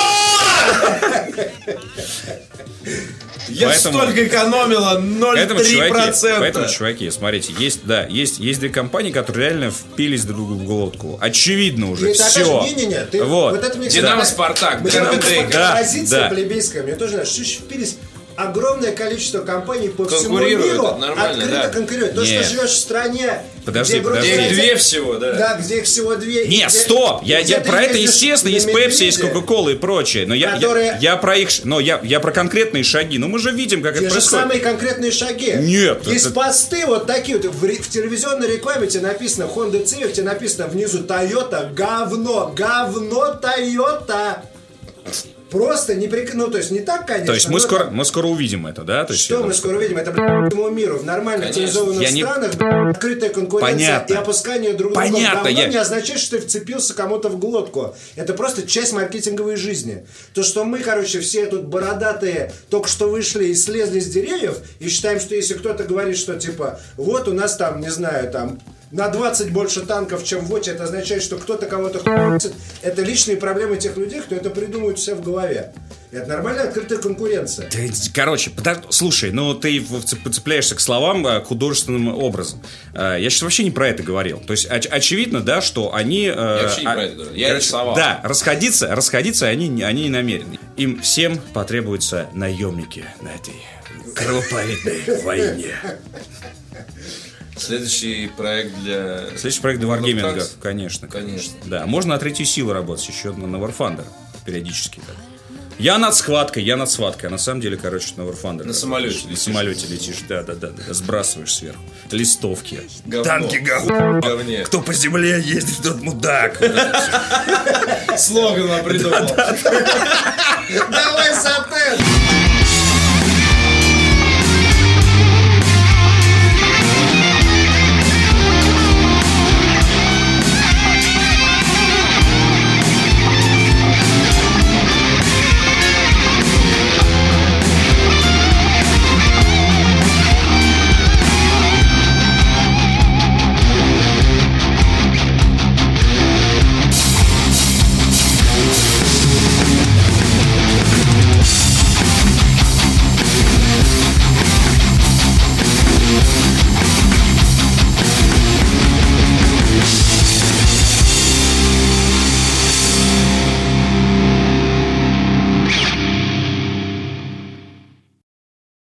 [3.49, 5.01] Я Поэтому- столько экономила,
[5.33, 6.39] Поэтому, чуваки, 0,3%.
[6.39, 10.63] поэтому, чуваки, смотрите, есть, да, есть, есть две компании, которые реально впились друг другу в
[10.65, 11.17] глотку.
[11.19, 12.45] Очевидно уже, опять все.
[12.45, 13.55] же, Не-не-не, ты- вот.
[13.55, 15.51] вот это мне Динамо, всегда- Спартак, Динамо, Дрейка.
[15.51, 16.29] Да, позиция да.
[16.29, 17.43] плебейская, мне тоже нравится.
[17.43, 17.95] Что впились
[18.35, 20.85] огромное количество компаний по всему миру
[21.17, 21.67] открыто да.
[21.69, 22.15] конкурируют.
[22.15, 22.45] То, Нет.
[22.45, 23.41] что живешь в стране,
[23.71, 24.29] Подожди, где подожди.
[24.29, 25.33] Их яйца- две всего, да.
[25.33, 26.47] Да, где их всего две.
[26.47, 27.21] Не, где- стоп!
[27.23, 29.19] Я, где я про это, естественно, есть Пепси, есть.
[29.19, 30.25] Кока-Кола и прочее.
[30.27, 33.17] Но я, Которые- я, я про их, но я, я про конкретные шаги.
[33.17, 34.41] Но мы же видим, как Те это же происходит.
[34.43, 35.53] самые конкретные шаги.
[35.59, 37.45] Нет, Есть это- посты вот такие вот.
[37.53, 44.37] В, в телевизионной рекламе тебе написано Honda Civic, тебе написано внизу Toyota, говно, говно Toyota.
[45.49, 46.33] Просто не прик...
[46.33, 47.27] Ну, то есть не так, конечно.
[47.27, 49.03] То есть мы но скоро, мы скоро увидим это, да?
[49.03, 49.97] То есть Что мы скоро увидим?
[49.97, 50.97] Это, блядь, всему миру.
[50.97, 51.67] В нормальных Конечно.
[51.73, 54.13] цивилизованных Я не- странах блядь, открытая конкуренция Понятно.
[54.13, 57.39] и опускание друг друга Понятно, в говно я- не означает, что ты вцепился кому-то в
[57.39, 57.95] глотку.
[58.15, 60.05] Это просто часть маркетинговой жизни.
[60.33, 64.87] То, что мы, короче, все тут бородатые только что вышли и слезли с деревьев и
[64.89, 68.59] считаем, что если кто-то говорит, что типа, вот у нас там, не знаю, там
[68.91, 72.53] на 20 больше танков, чем в это означает, что кто-то кого-то хуйцит.
[72.81, 75.71] Это личные проблемы тех людей, кто это придумывает себя в голове.
[76.11, 77.69] И это нормальная открытая конкуренция.
[77.69, 82.63] Ты, Короче, подож- слушай, ну ты в- в- цепляешься к словам э, художественным образом.
[82.95, 84.39] Э, Я сейчас вообще не про это говорил.
[84.39, 86.23] То есть оч- очевидно, да, что они...
[86.23, 87.35] Я вообще не про это говорил.
[87.35, 87.95] Я рисовал.
[87.95, 90.57] Да, расходиться, расходиться они, не- они не намерены.
[90.77, 93.53] Им всем потребуются наемники на этой
[94.15, 95.75] кровопролитной войне.
[97.59, 99.27] Следующий проект для...
[99.35, 100.49] Следующий проект для варгейминга, Tanks?
[100.61, 101.07] конечно.
[101.07, 101.53] Конечно.
[101.65, 104.05] Да, можно на третью силу работать еще на, на War Thunder
[104.45, 105.15] периодически так.
[105.77, 107.29] Я над схваткой, я над схваткой.
[107.29, 108.65] А на самом деле, короче, на War Thunder.
[108.65, 109.43] На самолете На летишь.
[109.43, 110.93] самолете летишь, да, да, да, да.
[110.93, 111.79] Сбрасываешь сверху.
[112.11, 112.81] Листовки.
[113.05, 113.23] Говно.
[113.23, 114.19] Танки говно.
[114.19, 114.63] Говне.
[114.65, 116.57] Кто по земле ездит, тот мудак.
[118.17, 119.25] Слоган придумал.
[120.89, 122.48] Давай, Сатен!